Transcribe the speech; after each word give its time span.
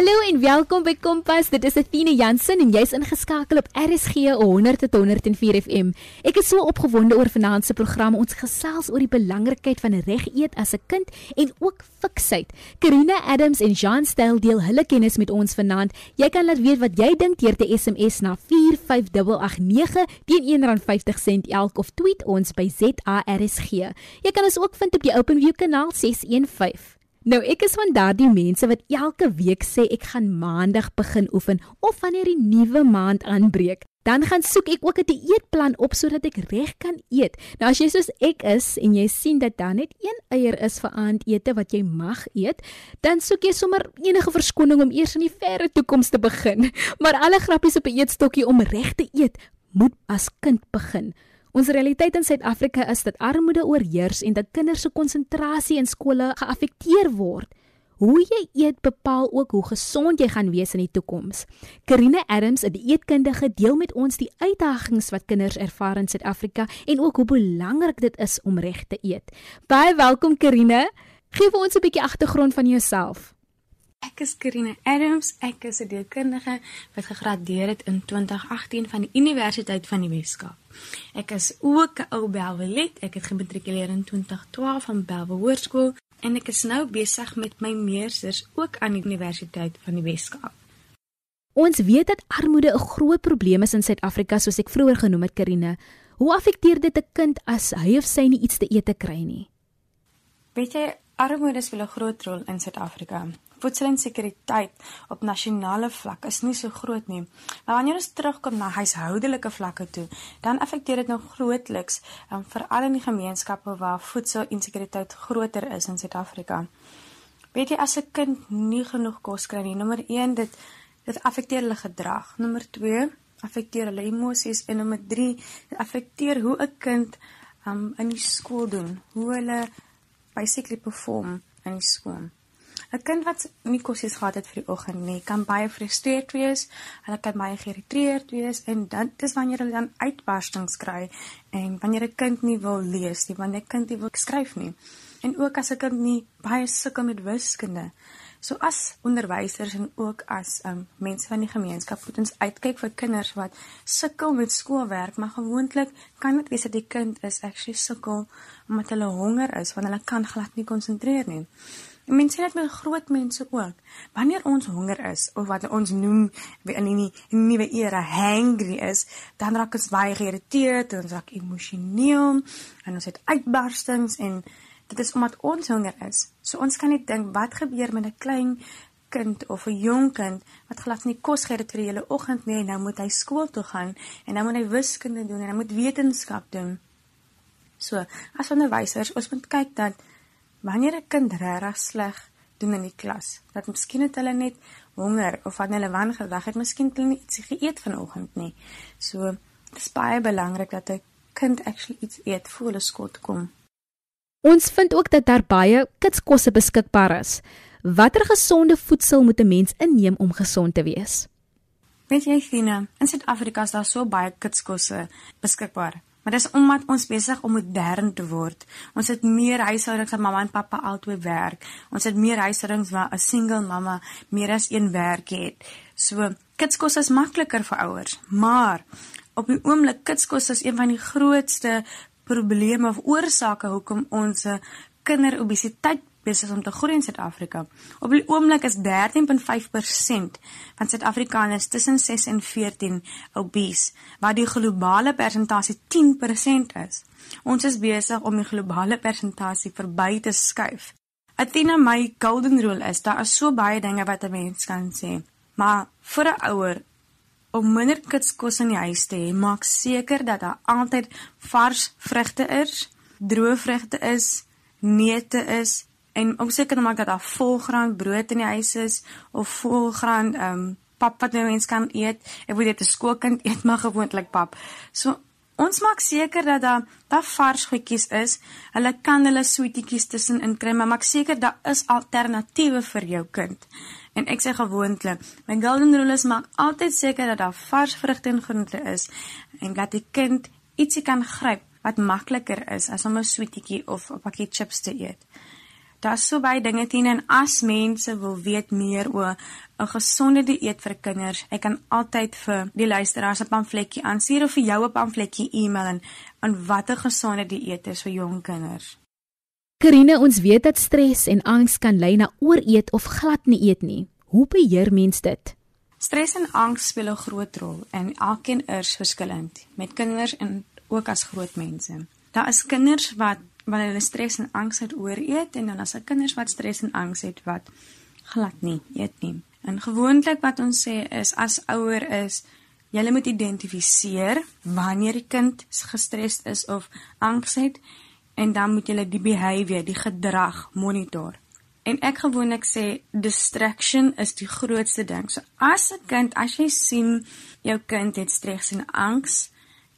Hallo 0.00 0.20
en 0.24 0.38
welkom 0.40 0.80
by 0.80 0.94
Kompas. 0.96 1.50
Dit 1.52 1.66
is 1.68 1.74
Athena 1.76 2.14
Jansen 2.16 2.62
en 2.64 2.70
jy's 2.72 2.94
ingeskakel 2.96 3.58
op 3.60 3.66
RSG 3.76 4.30
100 4.32 4.80
tot 4.80 4.94
104 4.96 5.58
FM. 5.58 5.90
Ek 6.24 6.38
is 6.40 6.46
so 6.48 6.62
opgewonde 6.64 7.18
oor 7.18 7.28
vanaand 7.28 7.66
se 7.68 7.74
program. 7.76 8.14
Ons 8.16 8.32
gesels 8.40 8.88
oor 8.88 9.02
die 9.04 9.10
belangrikheid 9.12 9.82
van 9.84 9.98
reg 10.06 10.24
eet 10.32 10.56
as 10.56 10.72
'n 10.72 10.80
kind 10.88 11.12
en 11.36 11.52
ook 11.58 11.84
fiksheid. 12.00 12.48
Karina 12.78 13.20
Adams 13.28 13.60
en 13.60 13.76
Jean 13.76 14.06
Stel 14.08 14.40
deel 14.40 14.62
hulle 14.62 14.84
kennis 14.86 15.18
met 15.18 15.30
ons 15.30 15.54
vanaand. 15.54 15.92
Jy 16.16 16.28
kan 16.30 16.44
laat 16.46 16.64
weet 16.64 16.78
wat 16.78 16.96
jy 16.96 17.12
dink 17.16 17.36
deur 17.38 17.56
te 17.56 17.68
SMS 17.68 18.20
na 18.20 18.36
45889 18.48 20.08
teen 20.24 20.64
R1.50 20.64 21.52
elk 21.52 21.78
of 21.78 21.90
tweet 21.90 22.24
ons 22.24 22.52
by 22.52 22.70
ZARSG. 22.72 23.70
Jy 24.22 24.30
kan 24.32 24.44
ons 24.44 24.58
ook 24.58 24.74
vind 24.76 24.94
op 24.94 25.02
die 25.02 25.12
OpenView 25.12 25.52
kanaal 25.52 25.92
615. 25.92 26.99
Nou 27.28 27.42
ek 27.44 27.66
is 27.66 27.74
van 27.76 27.90
daardie 27.92 28.30
mense 28.32 28.64
wat 28.64 28.80
elke 28.88 29.26
week 29.36 29.60
sê 29.68 29.84
ek 29.92 30.06
gaan 30.14 30.30
maandag 30.40 30.86
begin 30.96 31.26
oefen 31.36 31.58
of 31.84 31.98
wanneer 32.00 32.24
die 32.24 32.40
nuwe 32.40 32.80
maand 32.80 33.26
aanbreek, 33.28 33.84
dan 34.08 34.24
gaan 34.24 34.40
soek 34.40 34.70
ek 34.72 34.80
ook 34.80 35.02
'n 35.04 35.04
dieetplan 35.04 35.76
op 35.76 35.92
sodat 35.92 36.24
ek 36.24 36.40
reg 36.48 36.72
kan 36.80 36.96
eet. 37.12 37.36
Nou 37.60 37.68
as 37.70 37.78
jy 37.78 37.88
soos 37.92 38.08
ek 38.24 38.40
is 38.42 38.78
en 38.80 38.94
jy 38.96 39.06
sien 39.06 39.38
dat 39.38 39.58
daar 39.58 39.74
net 39.74 39.92
een 40.00 40.18
eier 40.32 40.56
is 40.64 40.80
vir 40.80 40.90
aandete 40.90 41.52
wat 41.54 41.72
jy 41.72 41.82
mag 41.82 42.24
eet, 42.32 42.64
dan 43.02 43.20
soek 43.20 43.44
jy 43.44 43.52
sommer 43.52 43.90
enige 44.00 44.30
verskoning 44.30 44.80
om 44.80 44.90
eers 44.90 45.14
in 45.14 45.28
die 45.28 45.36
verre 45.40 45.68
toekoms 45.68 46.08
te 46.08 46.18
begin. 46.18 46.72
Maar 47.02 47.20
alle 47.20 47.38
grappies 47.38 47.76
op 47.76 47.86
'n 47.86 47.98
eetstokkie 47.98 48.46
om 48.46 48.60
reg 48.60 48.94
te 48.94 49.08
eet, 49.12 49.36
moet 49.72 49.92
as 50.08 50.30
kind 50.40 50.64
begin. 50.72 51.12
Ons 51.50 51.66
realiteit 51.74 52.14
in 52.14 52.22
Suid-Afrika 52.22 52.84
is 52.92 53.00
dat 53.02 53.16
armoede 53.18 53.64
oorheers 53.66 54.20
en 54.22 54.36
dat 54.36 54.52
kinders 54.54 54.84
se 54.86 54.90
konsentrasie 54.94 55.80
in 55.80 55.88
skole 55.90 56.30
geaffekteer 56.38 57.10
word. 57.18 57.50
Hoe 57.98 58.20
jy 58.22 58.68
eet 58.68 58.78
bepaal 58.80 59.26
ook 59.32 59.50
hoe 59.50 59.64
gesond 59.72 60.22
jy 60.22 60.28
gaan 60.30 60.52
wees 60.54 60.76
in 60.78 60.84
die 60.84 60.92
toekoms. 60.92 61.42
Karine 61.90 62.22
Adams, 62.26 62.62
'n 62.62 62.72
dieetkundige, 62.72 63.50
deel 63.54 63.76
met 63.76 63.92
ons 63.92 64.16
die 64.16 64.30
uitdagings 64.38 65.10
wat 65.10 65.26
kinders 65.26 65.56
ervaar 65.56 65.96
in 65.96 66.08
Suid-Afrika 66.08 66.66
en 66.86 67.00
ook 67.00 67.16
hoe 67.16 67.24
belangrik 67.24 68.00
dit 68.00 68.16
is 68.18 68.40
om 68.42 68.58
reg 68.58 68.84
te 68.84 68.98
eet. 69.02 69.34
Baie 69.66 69.94
welkom 69.94 70.36
Karine. 70.36 70.92
Gee 71.30 71.50
vir 71.50 71.60
ons 71.60 71.74
'n 71.74 71.80
bietjie 71.80 72.02
agtergrond 72.02 72.54
van 72.54 72.66
jouself. 72.66 73.34
Ek 74.00 74.22
is 74.24 74.30
Karine 74.40 74.78
Adams. 74.88 75.34
Ek 75.44 75.64
is 75.68 75.80
'n 75.80 75.88
dieetkundige 75.88 76.60
wat 76.94 77.04
gegradueer 77.04 77.68
het 77.68 77.82
in 77.84 78.02
2018 78.04 78.88
van 78.88 79.00
die 79.00 79.10
Universiteit 79.12 79.86
van 79.86 80.00
die 80.00 80.08
Weskaap. 80.08 80.56
Ek 81.14 81.30
is 81.30 81.56
ook 81.60 82.00
'n 82.00 82.06
ou 82.08 82.28
Belwelet. 82.28 82.98
Ek 83.00 83.14
het 83.14 83.26
gematrikuleer 83.26 83.88
in 83.88 84.04
2012 84.04 84.84
van 84.84 85.04
Belwe 85.04 85.34
Hoërskool 85.34 85.94
en 86.20 86.36
ek 86.36 86.48
is 86.48 86.62
nou 86.62 86.86
besig 86.86 87.36
met 87.36 87.60
my 87.60 87.72
meesters 87.72 88.48
ook 88.54 88.78
aan 88.78 88.92
die 88.92 89.04
Universiteit 89.04 89.76
van 89.84 89.94
die 89.94 90.02
Weskaap. 90.02 90.52
Ons 91.52 91.78
weet 91.78 92.06
dat 92.06 92.24
armoede 92.26 92.72
'n 92.72 92.78
groot 92.78 93.20
probleem 93.20 93.62
is 93.62 93.74
in 93.74 93.82
Suid-Afrika 93.82 94.38
soos 94.38 94.58
ek 94.58 94.70
vroeër 94.70 94.96
genoem 94.96 95.22
het 95.22 95.32
Karine. 95.32 95.76
Hoe 96.16 96.34
affekteer 96.34 96.80
dit 96.80 96.96
'n 96.96 97.06
kind 97.12 97.40
as 97.44 97.70
hy 97.70 97.96
of 97.96 98.04
sy 98.04 98.28
nie 98.28 98.40
iets 98.40 98.56
te 98.56 98.74
eet 98.74 98.84
te 98.84 98.94
kry 98.94 99.22
nie? 99.22 99.48
Weet 100.54 100.72
jy, 100.72 100.94
armoede 101.26 101.60
speel 101.60 101.82
'n 101.82 101.94
groot 101.96 102.22
rol 102.26 102.42
in 102.46 102.60
Suid-Afrika 102.60 103.26
voedselinsekuriteit 103.60 104.70
op 105.08 105.22
nasionale 105.26 105.90
vlak 105.90 106.24
is 106.28 106.40
nie 106.46 106.54
so 106.54 106.70
groot 106.70 107.08
nie. 107.08 107.22
Maar 107.64 107.80
wanneer 107.80 108.00
ons 108.00 108.10
terugkom 108.16 108.56
na 108.56 108.70
huishoudelike 108.76 109.50
vlakke 109.50 109.86
toe, 109.90 110.06
dan 110.40 110.60
affekteer 110.64 111.02
dit 111.02 111.12
nou 111.12 111.20
grootliks 111.34 112.00
um, 112.32 112.44
veral 112.54 112.88
in 112.88 112.98
die 112.98 113.04
gemeenskappe 113.04 113.76
waar 113.80 114.00
voedselinsekuriteit 114.12 115.16
groter 115.26 115.68
is 115.76 115.88
in 115.88 115.98
Suid-Afrika. 115.98 116.64
Weet 117.52 117.74
jy 117.74 117.76
as 117.76 117.96
'n 117.98 118.10
kind 118.12 118.50
nie 118.50 118.84
genoeg 118.84 119.20
kos 119.20 119.46
kry 119.46 119.62
nie, 119.62 119.74
nommer 119.74 120.04
1 120.08 120.34
dit 120.34 120.58
dit 121.04 121.22
affekteer 121.22 121.62
hulle 121.62 121.76
gedrag. 121.76 122.34
Nommer 122.38 122.62
2 122.70 123.10
affekteer 123.40 123.86
hulle 123.86 124.02
emosies 124.02 124.64
en 124.68 124.76
nommer 124.76 125.00
3 125.08 125.36
dit 125.68 125.78
affekteer 125.78 126.40
hoe 126.40 126.56
'n 126.58 126.76
kind 126.78 127.18
um, 127.66 127.94
in 127.98 128.08
die 128.08 128.18
skool 128.18 128.68
doen, 128.68 129.00
hoe 129.12 129.34
hulle 129.34 129.68
basically 130.34 130.76
perform 130.76 131.42
in 131.64 131.72
die 131.72 131.86
skool. 131.86 132.30
'n 132.90 133.02
kind 133.02 133.24
wat 133.24 133.50
nie 133.62 133.80
kosies 133.80 134.16
gehad 134.18 134.34
het 134.34 134.46
vir 134.50 134.62
die 134.62 134.70
oggend 134.72 135.04
nie, 135.06 135.20
kan 135.24 135.44
baie 135.46 135.68
gefrustreerd 135.68 136.32
wees. 136.34 136.66
Hulle 137.06 137.18
kan 137.22 137.36
baie 137.38 137.56
geïrriteerd 137.56 138.32
wees 138.34 138.64
en 138.72 138.88
dan 138.88 139.12
dis 139.16 139.34
wanneer 139.38 139.62
hulle 139.62 139.76
dan 139.76 139.92
uitbarstings 139.98 140.76
kry 140.76 141.10
en 141.50 141.78
wanneer 141.78 142.08
'n 142.08 142.14
kind 142.14 142.42
nie 142.42 142.58
wil 142.58 142.82
lees 142.82 143.28
nie, 143.28 143.36
wanneer 143.36 143.62
'n 143.62 143.66
kind 143.66 143.88
nie 143.90 143.98
wil 143.98 144.10
skryf 144.12 144.56
nie. 144.56 144.74
En 145.22 145.38
ook 145.38 145.58
as 145.58 145.70
'n 145.70 145.76
kind 145.76 145.98
nie 146.00 146.26
baie 146.40 146.66
sukkel 146.66 147.04
met 147.04 147.22
wiskunde. 147.22 147.90
So 148.40 148.56
as 148.58 148.96
onderwysers 149.04 149.74
en 149.74 149.90
ook 150.00 150.22
as 150.26 150.60
um, 150.64 150.86
mense 150.96 151.28
van 151.28 151.42
die 151.44 151.48
gemeenskap 151.48 152.00
moet 152.06 152.18
ons 152.22 152.32
uitkyk 152.40 152.78
vir 152.80 152.92
kinders 153.02 153.34
wat 153.36 153.56
sukkel 153.84 154.32
met 154.32 154.52
skoolwerk, 154.52 155.18
maar 155.20 155.34
gewoonlik 155.34 155.92
kan 156.18 156.40
dit 156.40 156.48
wees 156.48 156.64
dat 156.64 156.72
die 156.72 156.86
kind 156.88 157.20
is 157.26 157.42
actually 157.44 157.76
sukkel 157.76 158.24
omdat 158.68 158.94
hulle 158.94 159.10
honger 159.12 159.52
is, 159.60 159.74
want 159.76 159.90
hulle 159.90 160.00
kan 160.04 160.24
glad 160.24 160.56
nie 160.56 160.64
konsentreer 160.64 161.28
nie. 161.28 161.44
En 162.08 162.16
mense 162.16 162.40
dit 162.40 162.54
met 162.54 162.70
groot 162.70 163.08
mense 163.12 163.46
ook. 163.50 163.76
Wanneer 164.16 164.40
ons 164.48 164.66
honger 164.66 165.04
is 165.10 165.28
of 165.34 165.46
wat 165.46 165.68
ons 165.68 165.92
noem 165.92 166.30
in 166.64 166.88
die 166.88 167.12
nuwe 167.36 167.68
era 167.76 168.00
hangry 168.00 168.80
is, 168.88 169.04
dan 169.36 169.54
raak 169.54 169.76
ons 169.76 169.90
baie 169.92 170.16
geïrriteerd, 170.16 170.96
ons 171.02 171.12
raak 171.12 171.30
emosioneel 171.36 172.40
en 172.88 172.98
ons 172.98 173.04
het 173.04 173.20
uitbarstings 173.24 174.16
en 174.16 174.40
dit 174.90 174.98
is 174.98 175.12
omdat 175.14 175.36
ons 175.46 175.68
honger 175.70 175.94
is. 176.06 176.26
So 176.42 176.58
ons 176.58 176.76
kan 176.76 176.90
net 176.90 177.06
dink 177.06 177.34
wat 177.34 177.54
gebeur 177.62 177.92
met 177.94 178.06
'n 178.06 178.18
klein 178.18 178.58
kind 179.08 179.46
of 179.46 179.66
'n 179.66 179.78
jong 179.78 180.12
kind 180.12 180.42
wat 180.68 180.80
glad 180.80 181.04
nie 181.04 181.18
kos 181.20 181.44
gehad 181.44 181.62
het 181.62 181.70
vir 181.72 181.80
die 181.80 181.88
hele 181.90 182.08
oggend 182.08 182.46
nie 182.46 182.60
en 182.60 182.66
nou 182.66 182.78
moet 182.78 182.98
hy 182.98 183.08
skool 183.08 183.50
toe 183.50 183.62
gaan 183.62 183.94
en 184.26 184.34
nou 184.34 184.44
moet 184.44 184.54
hy 184.54 184.66
wiskunde 184.68 185.26
doen 185.26 185.40
en 185.40 185.48
hy 185.48 185.54
moet 185.54 185.72
wetenskap 185.72 186.44
doen. 186.50 186.78
So, 187.76 188.04
as 188.36 188.50
onderwysers, 188.50 189.12
ons 189.12 189.30
moet 189.30 189.46
kyk 189.46 189.76
dat 189.76 189.94
wanneer 190.60 190.96
'n 190.96 191.08
kind 191.08 191.32
regtig 191.32 191.78
sleg 191.78 192.30
doen 192.58 192.74
in 192.74 192.82
die 192.82 192.96
klas, 192.96 193.40
dat 193.52 193.66
miskien 193.66 194.02
het 194.02 194.14
hulle 194.14 194.32
net 194.32 194.56
honger 194.94 195.40
of 195.44 195.54
van 195.54 195.72
hulle 195.72 195.90
wangewag 195.90 196.44
het, 196.44 196.54
miskien 196.54 196.90
hulle 196.94 197.08
nie 197.08 197.22
iets 197.22 197.38
geëet 197.38 197.80
vanoggend 197.80 198.34
nie. 198.34 198.54
So, 198.98 199.30
dit 199.70 199.78
is 199.78 199.92
baie 199.92 200.20
belangrik 200.20 200.70
dat 200.70 200.90
'n 200.90 201.02
kind 201.32 201.64
actually 201.64 201.98
iets 202.00 202.20
eet 202.24 202.48
voor 202.48 202.66
hulle 202.66 202.80
skool 202.80 203.10
kom. 203.20 203.50
Ons 204.40 204.70
vind 204.72 204.94
ook 204.94 205.10
dat 205.12 205.26
daar 205.28 205.42
baie 205.44 205.82
kitskosse 206.00 206.50
beskikbaar 206.50 207.18
is. 207.18 207.40
Watter 207.82 208.24
gesonde 208.24 208.76
voedsel 208.76 209.22
moet 209.22 209.40
'n 209.40 209.48
mens 209.48 209.72
inneem 209.76 210.14
om 210.16 210.32
gesond 210.32 210.74
te 210.74 210.82
wees? 210.82 211.26
Weet 212.06 212.24
jy, 212.24 212.40
Fina, 212.40 212.86
in 212.98 213.06
Suid-Afrika 213.06 213.62
is 213.62 213.70
daar 213.70 213.84
so 213.84 214.06
baie 214.06 214.32
kitskosse 214.38 215.08
beskikbaar. 215.40 216.02
Maar 216.22 216.32
dis 216.32 216.50
omdat 216.50 216.82
ons 216.86 217.06
besig 217.06 217.40
om 217.42 217.52
modern 217.52 218.12
te 218.14 218.26
word. 218.28 218.66
Ons 218.94 219.08
het 219.08 219.22
meer 219.22 219.60
huishoudings 219.60 220.10
waar 220.10 220.20
mamma 220.20 220.40
en 220.40 220.50
pappa 220.50 220.76
albei 220.76 221.16
werk. 221.16 221.64
Ons 221.90 222.04
het 222.04 222.16
meer 222.16 222.38
huishoudings 222.38 222.90
waar 222.90 223.08
'n 223.12 223.18
single 223.18 223.60
mamma 223.60 224.00
meer 224.28 224.50
as 224.50 224.70
een 224.70 224.90
werk 224.90 225.28
het. 225.28 225.54
So, 225.94 226.34
kitskos 226.56 226.96
is 226.96 227.08
makliker 227.08 227.64
vir 227.64 227.78
ouers, 227.78 228.20
maar 228.28 228.84
op 229.34 229.46
die 229.46 229.60
oomblik 229.62 230.04
kitskos 230.04 230.50
is 230.50 230.64
een 230.64 230.76
van 230.76 230.88
die 230.88 230.98
grootste 230.98 231.84
probleme 232.30 232.88
of 232.88 233.02
oorsake 233.02 233.66
hoekom 233.72 234.06
ons 234.22 234.46
kinderobesiteit 235.02 236.06
besig 236.26 236.50
om 236.52 236.62
te 236.62 236.72
groei 236.74 236.98
in 236.98 237.02
Suid-Afrika. 237.02 237.64
Op 238.04 238.12
die 238.12 238.22
oomblik 238.28 238.64
is 238.68 238.76
13.5% 238.84 240.40
van 240.76 240.88
Suid-Afrikaners 240.88 241.68
tussen 241.72 241.98
6 241.98 242.26
en 242.32 242.40
14 242.44 243.00
obese, 243.40 243.92
wat 244.20 244.36
die 244.36 244.46
globale 244.46 245.14
persentasie 245.16 245.78
10% 245.96 246.76
is. 246.84 247.02
Ons 247.42 247.64
is 247.68 247.80
besig 247.80 248.20
om 248.20 248.36
die 248.36 248.48
globale 248.48 248.98
persentasie 249.00 249.72
verby 249.74 250.20
te 250.20 250.32
skuif. 250.36 250.92
Athena 251.40 251.78
my 251.80 252.14
golden 252.20 252.60
rule 252.60 252.84
is 252.84 253.00
daar 253.02 253.22
is 253.24 253.32
so 253.36 253.52
baie 253.56 253.80
dinge 253.80 254.04
wat 254.04 254.24
'n 254.24 254.30
mens 254.30 254.66
kan 254.66 254.92
sê, 254.92 255.22
maar 255.54 255.88
vir 256.00 256.26
'n 256.28 256.50
ouer 256.50 256.82
om 257.50 257.72
minder 257.72 258.00
kitskos 258.00 258.60
in 258.60 258.68
die 258.74 258.80
huis 258.80 259.06
te 259.06 259.16
hê, 259.16 259.32
maak 259.32 259.64
seker 259.64 260.24
dat 260.24 260.40
daar 260.40 260.58
altyd 260.64 261.08
vars 261.50 261.94
vrugte 261.98 262.46
is, 262.62 262.88
droë 263.18 263.56
vrugte 263.56 263.98
is, 263.98 264.44
neute 264.80 265.42
is 265.60 265.84
en 266.12 266.34
om 266.40 266.50
seker 266.50 266.76
te 266.76 266.82
maak 266.82 266.96
dat 266.96 267.06
daar 267.06 267.22
volgraan 267.22 267.96
brood 267.96 268.30
in 268.30 268.42
die 268.42 268.52
huis 268.56 268.74
is 268.76 269.02
of 269.30 269.48
volgraan 269.62 270.34
ehm 270.34 270.52
um, 270.52 270.76
pap 271.00 271.20
wat 271.20 271.32
nou 271.32 271.46
mens 271.48 271.64
kan 271.64 271.88
eet. 271.96 272.20
Ek 272.46 272.56
weet 272.56 272.76
dit 272.76 272.80
'n 272.80 272.92
skoolkind 272.92 273.40
eet 273.48 273.62
maar 273.64 273.80
gewoonlik 273.80 274.30
pap. 274.30 274.56
So 274.92 275.16
ons 275.60 275.80
maak 275.84 276.00
seker 276.00 276.46
dat 276.46 276.62
daar 276.64 276.86
daar 277.10 277.26
vars 277.26 277.64
goedjies 277.66 278.06
is. 278.14 278.38
Hulle 278.74 278.92
kan 279.02 279.26
hulle 279.26 279.42
sweetjies 279.44 280.06
tussenin 280.12 280.56
kry, 280.62 280.72
maar 280.72 280.88
maak 280.92 281.02
seker 281.06 281.40
daar 281.40 281.58
is 281.72 281.82
alternatiewe 281.90 282.82
vir 282.92 283.06
jou 283.14 283.24
kind. 283.38 283.66
En 284.14 284.28
ek 284.30 284.42
sê 284.42 284.54
gewoonlik, 284.54 285.22
my 285.46 285.56
golden 285.62 285.94
rule 285.96 286.14
is 286.14 286.24
maak 286.24 286.46
altyd 286.56 286.94
seker 286.94 287.32
dat 287.32 287.42
daar 287.42 287.56
vars 287.70 287.96
vrugte 287.98 288.30
en 288.30 288.42
groente 288.42 288.80
is 288.92 289.08
en 289.60 289.74
dat 289.74 289.92
die 289.96 290.04
kind 290.10 290.48
ietsie 290.76 291.02
kan 291.02 291.24
gryp 291.24 291.66
wat 291.84 291.98
makliker 291.98 292.62
is 292.74 292.90
as 292.90 293.04
om 293.06 293.18
'n 293.18 293.24
sweetjie 293.24 293.82
of 293.86 294.10
'n 294.10 294.20
pakkie 294.20 294.48
chips 294.50 294.80
te 294.80 294.92
eet. 294.94 295.26
Daar's 296.00 296.24
so 296.28 296.40
baie 296.40 296.62
dinge 296.64 296.86
teen 296.88 297.06
en 297.06 297.18
as 297.28 297.58
mense 297.60 298.12
wil 298.18 298.38
weet 298.40 298.70
meer 298.70 299.10
oor 299.12 299.36
'n 299.78 299.86
gesonde 299.86 300.42
dieet 300.42 300.80
vir 300.80 300.94
kinders, 300.94 301.44
ek 301.50 301.60
kan 301.60 301.80
altyd 301.88 302.36
vir 302.36 302.70
die 302.74 302.86
luisteraars 302.86 303.40
'n 303.40 303.48
pamfletjie 303.48 304.02
aanstuur 304.02 304.42
of 304.44 304.52
vir 304.52 304.64
jou 304.64 304.84
'n 304.84 304.92
pamfletjie 304.92 305.50
e-mail 305.52 305.86
en 305.86 306.00
aan 306.40 306.66
watter 306.66 306.96
gesonde 306.96 307.46
dieet 307.46 307.86
is 307.86 308.02
vir 308.02 308.12
jong 308.12 308.42
kinders. 308.42 308.98
Karine, 309.76 310.18
ons 310.18 310.40
weet 310.40 310.62
dat 310.62 310.78
stres 310.78 311.26
en 311.26 311.42
angs 311.42 311.78
kan 311.78 311.98
lei 311.98 312.16
na 312.16 312.32
ooreet 312.38 312.92
of 312.92 313.04
glad 313.04 313.46
nie 313.46 313.68
eet 313.68 313.82
nie. 313.82 314.08
Hoe 314.24 314.46
beheer 314.46 314.92
mens 314.92 315.20
dit? 315.20 315.56
Stres 315.98 316.34
en 316.34 316.50
angs 316.52 316.86
speel 316.86 317.10
'n 317.10 317.16
groot 317.16 317.56
rol 317.56 317.86
en 317.90 318.14
elkeen 318.14 318.66
is 318.66 318.96
verskillend, 318.96 319.66
met 319.74 319.92
kinders 319.92 320.36
en 320.36 320.64
ook 320.88 321.08
as 321.08 321.22
groot 321.22 321.56
mense. 321.56 322.06
Daar 322.30 322.48
is 322.48 322.66
kinders 322.66 323.14
wat 323.16 323.38
wanneer 323.64 323.92
hulle 323.92 324.00
stres 324.00 324.38
en 324.38 324.48
angs 324.52 324.78
het 324.78 324.96
ooreet 324.96 325.56
en 325.56 325.66
dan 325.66 325.80
as 325.80 325.94
'n 325.94 326.04
kinders 326.04 326.34
wat 326.34 326.50
stres 326.50 326.82
en 326.82 326.92
angs 326.92 327.22
het 327.22 327.40
wat 327.44 327.70
glad 328.22 328.54
nie 328.60 328.80
eet 328.94 329.20
nie. 329.20 329.42
En 329.60 329.80
gewoonlik 329.80 330.40
wat 330.40 330.58
ons 330.58 330.88
sê 330.88 331.08
is 331.08 331.34
as 331.34 331.60
ouer 331.66 332.10
is 332.24 332.44
jy 332.90 333.10
moet 333.10 333.26
identifiseer 333.26 334.42
wanneer 334.62 335.12
die 335.12 335.28
kind 335.28 335.66
gestres 335.70 336.40
is 336.44 336.64
of 336.66 336.88
angs 337.18 337.54
het 337.54 337.80
en 338.34 338.52
dan 338.52 338.74
moet 338.74 338.88
jy 338.88 339.04
die 339.04 339.20
behavior, 339.20 339.84
die 339.84 339.94
gedrag 339.94 340.70
monitor. 340.72 341.36
En 341.82 341.98
ek 342.04 342.18
gewoonlik 342.24 342.66
sê 342.68 342.84
distraction 343.10 344.12
is 344.20 344.34
die 344.38 344.48
grootste 344.48 345.04
ding. 345.04 345.30
So 345.30 345.40
as 345.56 345.92
'n 345.92 346.06
kind, 346.06 346.34
as 346.34 346.56
jy 346.56 346.68
sien 346.68 347.26
jou 347.62 347.78
kind 347.86 348.16
het 348.16 348.30
stres 348.30 348.72
en 348.72 348.86
angs, 348.86 349.50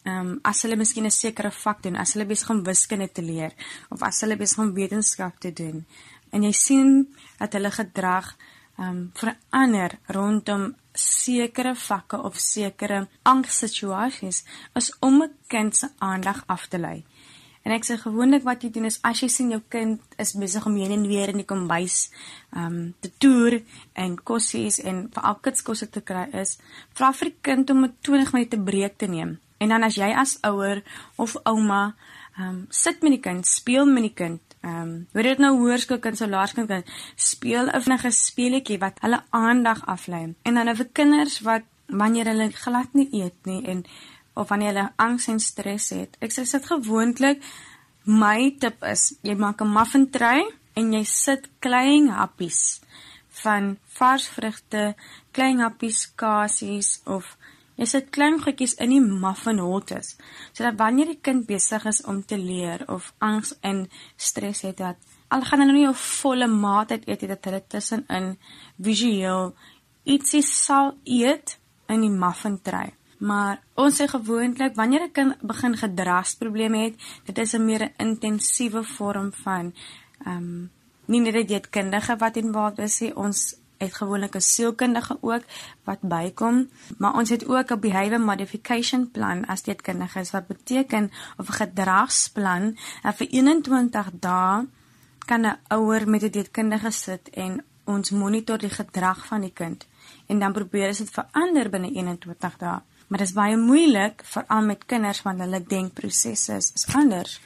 ehm 0.04 0.28
um, 0.28 0.38
as 0.43 0.62
hulle 0.62 0.76
miskien 0.76 1.06
'n 1.06 1.10
sekere 1.10 1.50
vak 1.50 1.82
doen, 1.82 1.96
as 1.96 2.12
hulle 2.14 2.26
besig 2.26 2.50
om 2.50 2.64
wiskunde 2.64 3.08
te 3.12 3.22
leer 3.22 3.52
of 3.90 4.02
as 4.02 4.20
hulle 4.20 4.37
besig 4.37 4.58
om 4.58 4.75
wetenskap 4.75 5.40
te 5.40 5.52
doen 5.52 5.87
en 6.32 6.46
jy 6.46 6.52
sien 6.56 6.93
dat 7.38 7.52
hulle 7.56 7.70
gedrag 7.70 8.32
ehm 8.78 8.88
um, 8.88 9.00
verander 9.20 9.99
rondom 10.16 10.70
sekere 10.96 11.75
vakke 11.76 12.19
of 12.28 12.38
sekere 12.40 13.06
angssituasies 13.22 14.44
is 14.81 14.88
om 15.00 15.22
'n 15.22 15.34
kind 15.46 15.76
se 15.76 15.88
aandag 15.99 16.44
af 16.46 16.66
te 16.66 16.78
lei. 16.78 17.05
En 17.64 17.72
ek 17.72 17.84
sê 17.84 17.96
gewoonlik 17.96 18.43
wat 18.43 18.62
jy 18.62 18.70
doen 18.70 18.84
is 18.84 18.98
as 19.02 19.20
jy 19.20 19.28
sien 19.28 19.50
jou 19.50 19.62
kind 19.69 20.00
is 20.19 20.32
besig 20.32 20.66
om 20.66 20.76
heen 20.76 20.90
en 20.90 21.06
weer 21.08 21.28
in 21.28 21.43
die 21.43 21.50
kombuis 21.52 22.10
ehm 22.56 22.66
um, 22.66 22.94
te 23.00 23.10
toer 23.19 23.62
en 23.93 24.22
kossies 24.22 24.81
en 24.81 25.08
vir 25.14 25.22
al 25.22 25.34
kitskosse 25.34 25.90
te 25.90 26.00
kry 26.00 26.26
is, 26.32 26.58
vra 26.94 27.12
vir 27.12 27.28
die 27.28 27.38
kind 27.40 27.70
om 27.70 27.84
'n 27.84 27.96
20 28.02 28.32
minute 28.32 28.58
breek 28.58 28.98
te 28.98 29.06
neem 29.06 29.38
En 29.62 29.70
dan 29.70 29.87
as 29.87 29.99
jy 30.00 30.11
as 30.11 30.38
ouer 30.49 30.82
of 31.23 31.37
ouma, 31.49 31.94
ehm 32.37 32.49
um, 32.49 32.62
sit 32.70 33.03
met 33.05 33.14
die 33.17 33.23
kind, 33.23 33.47
speel 33.47 33.87
met 33.87 34.09
die 34.09 34.17
kind. 34.23 34.41
Ehm 34.62 34.81
um, 34.82 34.94
weet 35.12 35.32
dit 35.32 35.43
nou 35.44 35.53
hoërskoolkind 35.59 36.19
so 36.19 36.26
laerskoolkind 36.26 36.87
kan 36.87 36.94
speel 37.17 37.69
'n 37.70 37.82
vinnige 37.82 38.11
speletjie 38.11 38.79
wat 38.79 38.99
hulle 39.00 39.23
aandag 39.31 39.87
aflei. 39.87 40.35
En 40.43 40.55
dan 40.55 40.76
vir 40.76 40.88
kinders 40.93 41.41
wat 41.41 41.62
wanneer 41.87 42.26
hulle 42.26 42.50
glad 42.53 42.93
nie 42.93 43.09
eet 43.12 43.38
nie 43.44 43.62
en 43.67 43.85
of 44.35 44.49
wanneer 44.49 44.73
hulle 44.73 44.93
angs 44.97 45.29
en 45.29 45.41
stres 45.41 45.91
het. 45.91 46.17
Ek 46.20 46.32
sê 46.32 46.44
dit 46.50 46.67
gewoonlik 46.67 47.43
my 48.05 48.56
tip 48.58 48.82
is 48.82 49.15
jy 49.23 49.35
maak 49.35 49.61
'n 49.62 49.73
muffin 49.73 50.11
tray 50.11 50.43
en 50.75 50.93
jy 50.93 51.05
sit 51.05 51.49
klein 51.61 52.08
happies 52.08 52.81
van 53.43 53.79
vars 53.87 54.29
vrugte, 54.29 54.94
klein 55.32 55.61
happies 55.61 56.06
kasies 56.15 57.00
of 57.05 57.37
Jy 57.76 57.86
sit 57.86 58.10
klein 58.10 58.40
goedjies 58.40 58.74
in 58.84 58.90
die 58.90 59.00
muffin 59.00 59.58
hotes 59.58 60.16
sodat 60.52 60.78
wanneer 60.78 61.06
die 61.06 61.20
kind 61.20 61.46
besig 61.46 61.86
is 61.86 62.02
om 62.04 62.22
te 62.22 62.36
leer 62.36 62.84
of 62.88 63.12
angs 63.19 63.54
en 63.62 63.86
stres 64.16 64.62
het 64.62 64.76
dat 64.76 64.96
al 65.32 65.44
gaan 65.48 65.60
hulle 65.64 65.72
nie 65.72 65.88
'n 65.88 65.94
volle 65.94 66.46
maaltyd 66.46 67.08
eet 67.08 67.28
dat 67.28 67.44
hulle 67.44 67.62
tussenin 67.69 68.36
visueel 68.78 69.54
ietsie 70.04 70.42
sal 70.42 70.92
eet 71.04 71.58
in 71.88 72.00
die 72.00 72.10
muffin 72.10 72.58
tray. 72.62 72.92
Maar 73.22 73.60
ons 73.78 74.00
sê 74.00 74.08
gewoonlik 74.10 74.74
wanneer 74.74 75.02
'n 75.06 75.12
kind 75.12 75.40
begin 75.40 75.76
gedragsprobleme 75.76 76.78
het, 76.78 76.94
dit 77.24 77.38
is 77.38 77.54
'n 77.54 77.64
meer 77.64 77.92
intensiewe 77.96 78.82
vorm 78.84 79.32
van 79.32 79.74
um, 80.26 80.70
nie 81.06 81.20
net 81.20 81.34
dit 81.34 81.48
dit 81.48 81.70
kindige 81.70 82.16
wat 82.16 82.36
involved 82.36 82.78
is, 82.78 83.12
ons 83.14 83.54
het 83.84 83.94
gewoonlik 83.94 84.34
'n 84.34 84.40
sielkundige 84.40 85.19
ook 85.20 85.43
wat 85.84 86.00
bykom, 86.00 86.69
maar 86.99 87.14
ons 87.14 87.29
het 87.29 87.46
ook 87.49 87.70
'n 87.70 87.81
behavior 87.81 88.20
modification 88.20 89.11
plan 89.11 89.46
as 89.46 89.62
dit 89.62 89.82
kundige 89.82 90.20
is 90.20 90.31
wat 90.31 90.46
beteken 90.46 91.11
of 91.37 91.49
'n 91.49 91.52
gedragsplan 91.52 92.76
en 93.02 93.14
vir 93.14 93.26
21 93.31 94.11
dae 94.12 94.67
kan 95.19 95.46
'n 95.46 95.58
ouer 95.69 96.08
met 96.08 96.23
'n 96.23 96.31
dietkundige 96.31 96.90
sit 96.90 97.31
en 97.31 97.64
ons 97.84 98.11
monitor 98.11 98.58
die 98.58 98.70
gedrag 98.70 99.26
van 99.26 99.40
die 99.40 99.52
kind 99.52 99.87
en 100.26 100.38
dan 100.38 100.52
probeer 100.52 100.88
ons 100.88 100.99
dit 100.99 101.11
verander 101.11 101.70
binne 101.70 101.90
21 101.90 102.56
dae. 102.56 102.81
Maar 103.08 103.19
dit 103.19 103.29
is 103.29 103.34
baie 103.37 103.56
moeilik 103.56 104.23
veral 104.25 104.62
met 104.64 104.87
kinders 104.87 105.23
want 105.23 105.40
hulle 105.40 105.64
denkprosesse 105.69 106.55
is, 106.56 106.87
anders. 106.94 107.40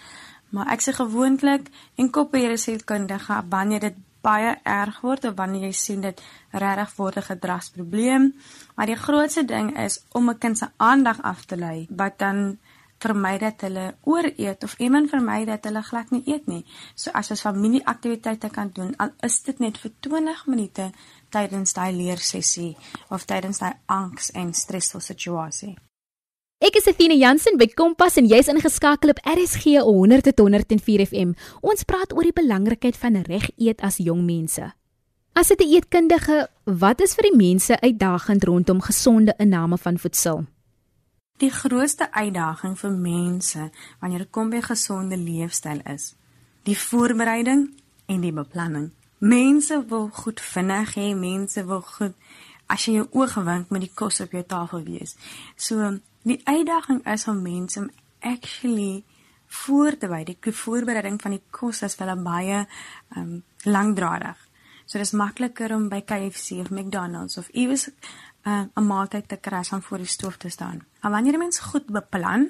Maar 0.54 0.70
ek 0.76 0.84
sê 0.84 0.92
gewoonlik 0.94 1.70
en 1.98 2.10
kopieer 2.10 2.54
sielkundige 2.58 3.40
wanneer 3.50 3.80
dit 3.80 3.96
baie 4.26 4.54
erg 4.62 5.00
word 5.06 5.24
of 5.30 5.36
wanneer 5.38 5.68
jy 5.68 5.72
sien 5.72 6.04
dit 6.04 6.22
regtig 6.52 6.94
word 6.98 7.16
'n 7.16 7.28
gedragsprobleem. 7.32 8.24
Maar 8.74 8.86
die 8.86 9.02
grootste 9.06 9.44
ding 9.44 9.78
is 9.78 10.02
om 10.12 10.30
'n 10.30 10.38
kind 10.38 10.58
se 10.58 10.66
aandag 10.76 11.22
af 11.22 11.44
te 11.44 11.56
lei 11.56 11.86
wat 11.90 12.18
dan 12.18 12.58
vermy 12.98 13.38
dat 13.38 13.60
hulle 13.60 13.94
ooreet 14.02 14.64
of 14.64 14.78
iemand 14.78 15.10
vermy 15.10 15.44
dat 15.44 15.64
hulle 15.64 15.82
glad 15.82 16.10
nie 16.10 16.22
eet 16.26 16.46
nie. 16.46 16.64
So 16.94 17.10
as 17.10 17.30
ons 17.30 17.44
familieaktiwiteite 17.44 18.50
kan 18.50 18.70
doen, 18.72 18.94
al 18.96 19.12
is 19.20 19.42
dit 19.42 19.58
net 19.58 19.78
vir 19.78 19.92
20 20.00 20.46
minute 20.46 20.90
tydens 21.30 21.72
daai 21.76 21.92
leersessie 21.92 22.76
of 23.10 23.24
tydens 23.24 23.58
daai 23.58 23.74
angs 23.86 24.30
en 24.32 24.54
stresvolle 24.54 25.04
situasie. 25.04 25.76
Ek 26.56 26.78
is 26.80 26.86
Athena 26.88 27.12
Jansen 27.12 27.58
by 27.60 27.66
Kompas 27.68 28.14
en 28.16 28.24
jy's 28.30 28.48
ingeskakel 28.48 29.10
op 29.12 29.18
RSG 29.28 29.74
100.104 29.84 31.02
FM. 31.04 31.34
Ons 31.60 31.84
praat 31.84 32.14
oor 32.16 32.24
die 32.24 32.32
belangrikheid 32.32 32.96
van 32.96 33.18
reg 33.26 33.50
eet 33.60 33.84
as 33.84 33.98
jong 34.00 34.22
mense. 34.24 34.64
As 35.36 35.52
'n 35.52 35.60
eetkundige, 35.60 36.48
wat 36.64 37.02
is 37.02 37.14
vir 37.14 37.28
die 37.28 37.36
mense 37.36 37.76
uitdagend 37.80 38.44
rondom 38.44 38.80
gesonde 38.80 39.34
inname 39.36 39.76
van 39.76 39.98
voedsel? 39.98 40.46
Die 41.36 41.50
grootste 41.50 42.08
uitdaging 42.12 42.78
vir 42.78 42.90
mense 42.90 43.70
wanneer 44.00 44.18
dit 44.18 44.30
kom 44.30 44.48
by 44.50 44.60
gesonde 44.60 45.16
leefstyl 45.16 45.80
is 45.84 46.14
die 46.64 46.78
voorbereiding 46.78 47.68
en 48.06 48.20
die 48.20 48.32
beplanning. 48.32 48.92
Mense 49.18 49.84
wil 49.88 50.08
goed 50.08 50.40
vinnig 50.40 50.94
hê, 50.94 51.14
mense 51.14 51.64
wil 51.66 51.80
goed 51.80 52.14
as 52.66 52.84
jy 52.86 52.92
jou 52.94 53.08
oë 53.12 53.28
gewink 53.28 53.70
met 53.70 53.80
die 53.80 53.94
kos 53.94 54.20
op 54.20 54.30
jou 54.30 54.42
tafel 54.42 54.82
wees. 54.82 55.16
So 55.56 56.00
Die 56.26 56.40
uitdaging 56.42 57.04
is 57.06 57.28
om 57.30 57.42
mense 57.42 57.78
om 57.80 57.90
actually 58.20 59.04
voor 59.46 59.96
te 59.96 60.08
wy. 60.10 60.24
Die 60.26 60.52
voorbereiding 60.52 61.20
van 61.22 61.36
die 61.36 61.42
kos 61.54 61.84
is 61.86 61.94
wel 62.00 62.16
baie 62.22 62.64
um 63.16 63.44
lankdradig. 63.62 64.36
So 64.86 64.98
dis 64.98 65.14
makliker 65.14 65.74
om 65.74 65.88
by 65.90 66.00
KFC 66.02 66.58
of 66.62 66.70
McDonald's 66.70 67.38
of 67.38 67.48
iewers 67.48 67.86
'n 68.46 68.70
uh, 68.74 68.82
maaltyd 68.82 69.28
te 69.28 69.36
kry 69.36 69.62
om 69.72 69.82
voor 69.82 69.98
die 69.98 70.06
stoof 70.06 70.36
te 70.36 70.48
staan. 70.48 70.82
Maar 71.00 71.10
wanneer 71.10 71.32
jy 71.32 71.38
mens 71.38 71.58
goed 71.58 71.86
beplan, 71.86 72.48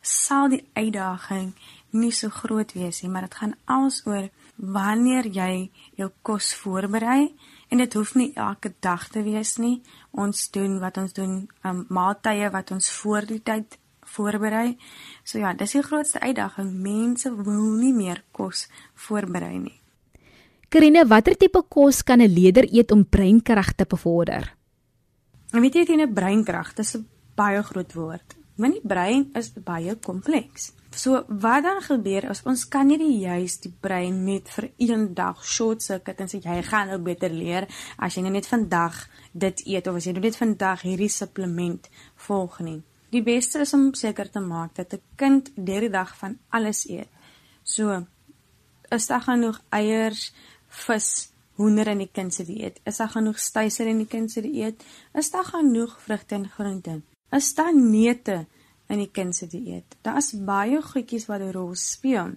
sal 0.00 0.48
die 0.48 0.64
uitdaging 0.72 1.54
nie 1.90 2.12
so 2.12 2.28
groot 2.28 2.72
wees 2.72 3.02
nie, 3.02 3.10
maar 3.10 3.22
dit 3.28 3.34
gaan 3.34 3.54
alles 3.64 4.02
oor 4.06 4.28
wanneer 4.56 5.26
jy 5.26 5.70
jou 5.96 6.10
kos 6.22 6.54
voorberei 6.54 7.34
en 7.68 7.78
dit 7.78 7.94
hoef 7.94 8.14
nie 8.14 8.32
elke 8.34 8.72
dag 8.80 9.08
te 9.08 9.22
wees 9.22 9.56
nie. 9.56 9.82
Ons 10.10 10.50
doen 10.50 10.78
wat 10.80 10.96
ons 10.96 11.12
doen, 11.12 11.48
um, 11.64 11.84
maaltye 11.88 12.50
wat 12.50 12.70
ons 12.70 12.90
voor 13.00 13.26
die 13.28 13.42
tyd 13.42 13.78
voorberei. 14.08 14.76
So 15.24 15.38
ja, 15.38 15.52
dis 15.54 15.76
die 15.76 15.82
grootste 15.84 16.20
uitdaging. 16.20 16.72
Mense 16.82 17.32
wil 17.34 17.76
nie 17.80 17.92
meer 17.92 18.22
kos 18.32 18.66
voorberei 18.94 19.58
nie. 19.58 19.76
Karine, 20.68 21.06
watter 21.08 21.36
tipe 21.36 21.62
kos 21.68 22.02
kan 22.02 22.20
'n 22.20 22.28
leier 22.28 22.66
eet 22.68 22.92
om 22.92 23.08
breinkrag 23.08 23.72
te 23.72 23.84
bevorder? 23.84 24.54
Ek 25.52 25.60
weet 25.60 25.74
jy 25.74 25.80
het 25.80 26.08
'n 26.08 26.14
breinkrag, 26.14 26.74
dis 26.74 26.96
'n 26.96 27.06
baie 27.34 27.62
groot 27.62 27.92
woord. 27.92 28.36
Want 28.56 28.74
die 28.74 28.88
brein 28.88 29.30
is 29.34 29.52
baie 29.52 29.94
kompleks. 29.96 30.72
So 30.90 31.24
wat 31.28 31.62
dan 31.62 31.82
gebeur 31.84 32.28
as 32.30 32.42
ons 32.48 32.64
kan 32.68 32.86
nie 32.88 32.98
die 32.98 33.20
juis 33.20 33.58
die 33.60 33.72
brein 33.72 34.24
net 34.24 34.48
vir 34.48 34.70
een 34.80 35.14
dag 35.14 35.44
short 35.44 35.82
circuit 35.84 36.20
en 36.20 36.30
sê 36.30 36.40
jy 36.40 36.62
gaan 36.64 36.88
nou 36.88 36.98
beter 37.04 37.30
leer 37.30 37.68
as 37.98 38.16
jy 38.16 38.24
net 38.24 38.48
vandag 38.48 38.96
dit 39.32 39.62
eet 39.66 39.86
of 39.86 40.00
as 40.00 40.08
jy 40.08 40.16
net 40.16 40.36
vandag 40.36 40.82
hierdie 40.88 41.12
supplement 41.12 41.90
volg 42.28 42.60
nie. 42.64 42.80
Die 43.12 43.22
beste 43.24 43.60
is 43.64 43.72
om 43.76 43.92
seker 43.94 44.30
te 44.30 44.40
maak 44.40 44.74
dat 44.74 44.94
'n 44.94 45.02
kind 45.16 45.50
deur 45.56 45.80
die 45.80 45.92
dag 45.92 46.16
van 46.16 46.38
alles 46.50 46.88
eet. 46.88 47.08
So 47.62 48.06
is 48.90 49.06
daar 49.06 49.20
genoeg 49.20 49.60
eiers, 49.70 50.32
vis, 50.68 51.32
hoender 51.58 51.88
in 51.88 51.98
die 51.98 52.10
kind 52.12 52.34
se 52.34 52.44
dieet? 52.44 52.80
Is 52.86 52.96
daar 52.96 53.10
genoeg 53.10 53.38
styser 53.38 53.86
in 53.86 53.98
die 53.98 54.06
kind 54.06 54.30
se 54.30 54.40
dieet? 54.40 54.84
Is 55.14 55.30
daar 55.30 55.44
genoeg 55.44 56.00
vrugte 56.00 56.34
en 56.34 56.48
groente? 56.48 57.00
Is 57.30 57.54
daar 57.54 57.74
neute 57.74 58.46
in 58.88 59.02
die 59.02 59.10
kind 59.12 59.36
se 59.36 59.46
dieet. 59.46 59.96
Daar's 60.02 60.32
baie 60.32 60.80
goedjies 60.82 61.28
wat 61.28 61.40
'n 61.40 61.52
rol 61.52 61.74
speel. 61.74 62.34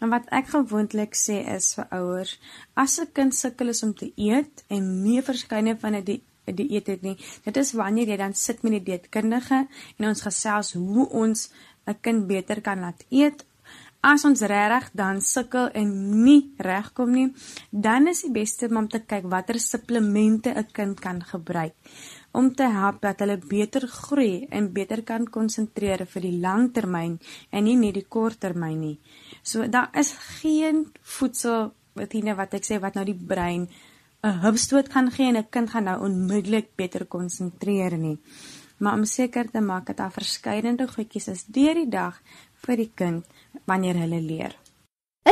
En 0.00 0.12
wat 0.12 0.28
ek 0.28 0.50
gewoonlik 0.52 1.14
sê 1.16 1.40
is 1.54 1.74
vir 1.74 1.86
ouers, 1.90 2.38
as 2.74 3.00
'n 3.00 3.12
kind 3.12 3.34
sukkel 3.34 3.68
is 3.68 3.82
om 3.82 3.94
te 3.94 4.12
eet 4.16 4.64
en 4.68 5.02
nie 5.02 5.22
verskeie 5.22 5.76
van 5.76 5.92
die 6.04 6.22
dieet 6.44 6.86
het 6.86 7.02
nie, 7.02 7.16
dit 7.44 7.56
is 7.56 7.72
wanneer 7.72 8.08
jy 8.08 8.16
dan 8.16 8.34
sit 8.34 8.62
met 8.62 8.72
die 8.72 8.84
dieetkundige 8.90 9.66
en 9.98 10.08
ons 10.08 10.22
gesels 10.22 10.72
hoe 10.72 11.08
ons 11.08 11.50
'n 11.86 11.96
kind 12.00 12.26
beter 12.26 12.60
kan 12.60 12.80
laat 12.80 13.04
eet. 13.10 13.44
As 14.00 14.24
ons 14.24 14.40
regtig 14.40 14.90
dan 14.92 15.20
sukkel 15.20 15.70
en 15.70 16.24
nie 16.24 16.54
regkom 16.58 17.10
nie, 17.10 17.34
dan 17.70 18.06
is 18.06 18.22
die 18.22 18.30
beste 18.30 18.68
om 18.68 18.88
te 18.88 19.00
kyk 19.00 19.24
watter 19.24 19.58
supplemente 19.58 20.50
'n 20.50 20.66
kind 20.72 21.00
kan 21.00 21.24
gebruik 21.24 21.74
om 22.32 22.54
te 22.54 22.66
help 22.68 23.00
dat 23.00 23.20
hulle 23.22 23.38
beter 23.38 23.86
groei 23.88 24.46
en 24.50 24.72
beter 24.72 25.02
kan 25.02 25.26
konsentreer 25.30 26.06
vir 26.06 26.22
die 26.22 26.38
langtermyn 26.40 27.18
en 27.50 27.64
nie 27.64 27.76
net 27.76 27.94
die 27.94 28.06
korttermyn 28.08 28.80
nie. 28.80 28.98
So 29.42 29.66
daar 29.68 29.90
is 29.94 30.12
geen 30.40 30.86
voedsel 31.02 31.72
wat 31.96 32.12
hier 32.12 32.36
wat 32.36 32.54
ek 32.54 32.64
sê 32.68 32.80
wat 32.80 32.94
nou 32.94 33.04
die 33.04 33.20
brein 33.32 33.68
'n 34.22 34.40
hupstoot 34.42 34.88
kan 34.88 35.10
gee 35.10 35.28
en 35.28 35.36
'n 35.36 35.50
kind 35.50 35.70
gaan 35.70 35.84
nou 35.84 35.98
onmiddellik 36.04 36.68
beter 36.76 37.04
konsentreer 37.04 37.96
nie. 37.96 38.18
Maar 38.78 38.94
om 38.94 39.04
seker 39.04 39.50
te 39.50 39.60
maak 39.60 39.86
dat 39.86 39.96
daar 39.96 40.12
verskeidenheid 40.12 40.90
goedjies 40.90 41.28
is 41.28 41.44
deur 41.44 41.74
die 41.74 41.88
dag 41.88 42.20
vir 42.66 42.76
die 42.76 42.90
kind 42.94 43.24
wanneer 43.64 43.94
hulle 43.94 44.20
leer. 44.20 44.56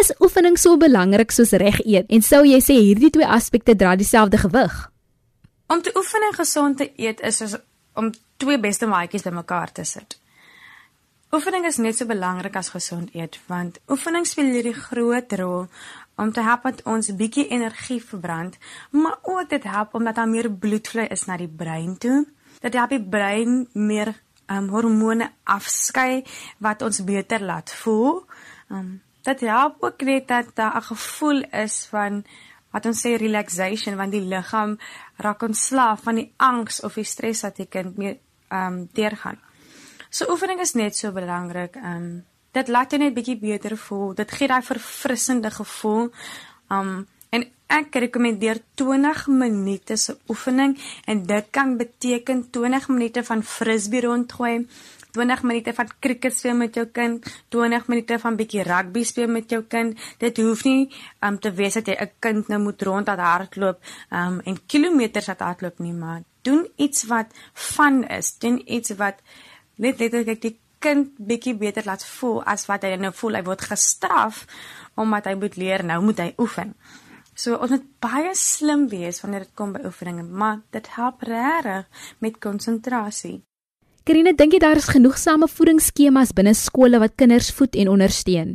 Is 0.00 0.14
oefening 0.20 0.58
so 0.58 0.76
belangrik 0.76 1.30
soos 1.30 1.52
reg 1.52 1.80
eet 1.84 2.06
en 2.08 2.22
sou 2.22 2.44
jy 2.44 2.60
sê 2.60 2.74
hierdie 2.74 3.10
twee 3.10 3.26
aspekte 3.26 3.76
dra 3.76 3.96
dieselfde 3.96 4.38
gewig? 4.38 4.93
Om 5.66 5.82
te 5.82 5.92
oefen 5.96 6.22
en 6.22 6.34
gesond 6.34 6.76
te 6.76 6.92
eet 6.96 7.20
is 7.20 7.36
soos 7.36 7.56
om 7.94 8.10
twee 8.36 8.60
beste 8.60 8.86
maatjies 8.86 9.22
bymekaar 9.22 9.72
te 9.72 9.84
sit. 9.84 10.18
Oefening 11.34 11.64
is 11.66 11.80
net 11.82 11.96
so 11.98 12.06
belangrik 12.06 12.56
as 12.56 12.68
gesond 12.70 13.14
eet 13.14 13.40
want 13.50 13.80
oefening 13.90 14.26
speel 14.26 14.52
hierdie 14.54 14.76
groot 14.76 15.32
rol 15.40 15.64
om 16.20 16.30
te 16.32 16.44
help 16.46 16.68
dat 16.68 16.82
ons 16.86 17.10
bietjie 17.18 17.48
energie 17.50 17.98
verbrand, 17.98 18.58
maar 18.90 19.16
ook 19.22 19.48
dit 19.50 19.64
help 19.66 19.96
omdat 19.98 20.20
daar 20.20 20.30
meer 20.30 20.50
bloedvloei 20.50 21.08
is 21.10 21.24
na 21.26 21.36
die 21.40 21.50
brein 21.50 21.96
toe. 21.98 22.20
Dit 22.62 22.78
help 22.78 22.94
die 22.94 23.02
brein 23.02 23.64
meer 23.72 24.12
um, 24.46 24.68
hormone 24.70 25.30
afskei 25.42 26.22
wat 26.62 26.82
ons 26.86 27.02
beter 27.04 27.42
laat 27.42 27.72
voel. 27.82 28.22
Um, 28.70 29.00
dit 29.26 29.42
help 29.48 29.82
ook 29.82 30.06
net 30.06 30.28
dat 30.28 30.54
daar 30.54 30.76
'n 30.76 30.88
gevoel 30.92 31.42
is 31.50 31.86
van 31.90 32.24
wat 32.74 32.86
ons 32.90 33.00
sê 33.06 33.14
relaxation 33.20 33.96
want 33.96 34.14
die 34.14 34.24
liggaam 34.26 34.76
raak 35.22 35.46
ontslaaf 35.46 36.02
van 36.08 36.18
die 36.20 36.28
angs 36.42 36.82
of 36.82 36.98
die 36.98 37.06
stres 37.06 37.44
wat 37.46 37.62
die 37.62 37.70
kind 37.70 37.98
mee 37.98 38.18
um, 38.50 38.84
deurgaan. 38.92 39.38
So 40.14 40.30
oefening 40.30 40.60
is 40.62 40.76
net 40.78 40.94
so 40.94 41.10
belangrik. 41.10 41.76
Um 41.82 42.24
dit 42.54 42.68
laat 42.70 42.92
jou 42.94 43.00
net 43.02 43.16
bietjie 43.16 43.34
beter 43.40 43.74
voel. 43.74 44.12
Dit 44.14 44.30
gee 44.30 44.46
daai 44.46 44.62
verfrissende 44.62 45.50
gevoel. 45.50 46.12
Um 46.70 47.06
en 47.34 47.48
ek 47.74 47.96
rekommendeer 48.04 48.60
20 48.78 49.24
minute 49.40 49.96
se 49.98 50.14
oefening 50.30 50.76
en 51.10 51.24
dit 51.26 51.48
kan 51.50 51.74
beteken 51.80 52.44
20 52.54 52.86
minute 52.92 53.24
van 53.26 53.42
frisbee 53.42 54.04
rondgooi, 54.06 54.68
20 55.14 55.42
minute 55.46 55.74
van 55.74 55.90
cricket 56.00 56.34
speel 56.34 56.56
met 56.58 56.74
jou 56.74 56.86
kind, 56.90 57.26
20 57.54 57.86
minute 57.92 58.18
van 58.18 58.36
bietjie 58.36 58.64
rugby 58.66 59.04
speel 59.06 59.30
met 59.30 59.50
jou 59.50 59.62
kind. 59.62 59.98
Dit 60.18 60.40
hoef 60.42 60.64
nie 60.66 60.90
um 61.22 61.38
te 61.38 61.52
wees 61.54 61.78
dat 61.78 61.86
jy 61.86 61.96
'n 62.00 62.10
kind 62.18 62.48
nou 62.48 62.60
moet 62.60 62.82
rond 62.82 63.06
dat 63.06 63.18
hardloop 63.18 63.78
um 64.10 64.40
en 64.44 64.66
kilometers 64.66 65.26
wat 65.26 65.40
hardloop 65.40 65.78
nie, 65.78 65.92
maar 65.92 66.22
doen 66.42 66.66
iets 66.76 67.04
wat 67.04 67.26
fun 67.52 68.04
is, 68.08 68.38
doen 68.38 68.60
iets 68.66 68.90
wat 68.98 69.22
net 69.76 69.98
letterlik 69.98 70.42
die 70.42 70.58
kind 70.78 71.14
bietjie 71.16 71.54
beter 71.56 71.84
laat 71.86 72.04
voel 72.04 72.42
as 72.44 72.66
wat 72.66 72.82
hy 72.82 72.96
nou 72.96 73.12
voel 73.12 73.34
hy 73.34 73.42
word 73.42 73.60
gestraf 73.60 74.44
omdat 75.00 75.24
hy 75.30 75.34
moet 75.34 75.56
leer 75.56 75.84
nou 75.84 76.02
moet 76.04 76.18
hy 76.18 76.34
oefen. 76.38 76.74
So 77.34 77.56
ons 77.56 77.70
moet 77.70 77.86
baie 78.04 78.34
slim 78.38 78.88
wees 78.88 79.20
wanneer 79.22 79.46
dit 79.46 79.54
kom 79.58 79.72
by 79.74 79.82
oefeninge, 79.88 80.22
maar 80.22 80.60
dit 80.70 80.88
help 80.94 81.22
regtig 81.26 82.06
met 82.22 82.38
konsentrasie. 82.38 83.42
Karine, 84.04 84.34
dink 84.36 84.52
jy 84.52 84.58
daar 84.60 84.76
is 84.76 84.90
genoegsame 84.92 85.46
voedingsskemas 85.48 86.34
binne 86.36 86.52
skole 86.52 86.98
wat 87.00 87.14
kinders 87.16 87.46
voed 87.56 87.78
en 87.80 87.88
ondersteun? 87.88 88.50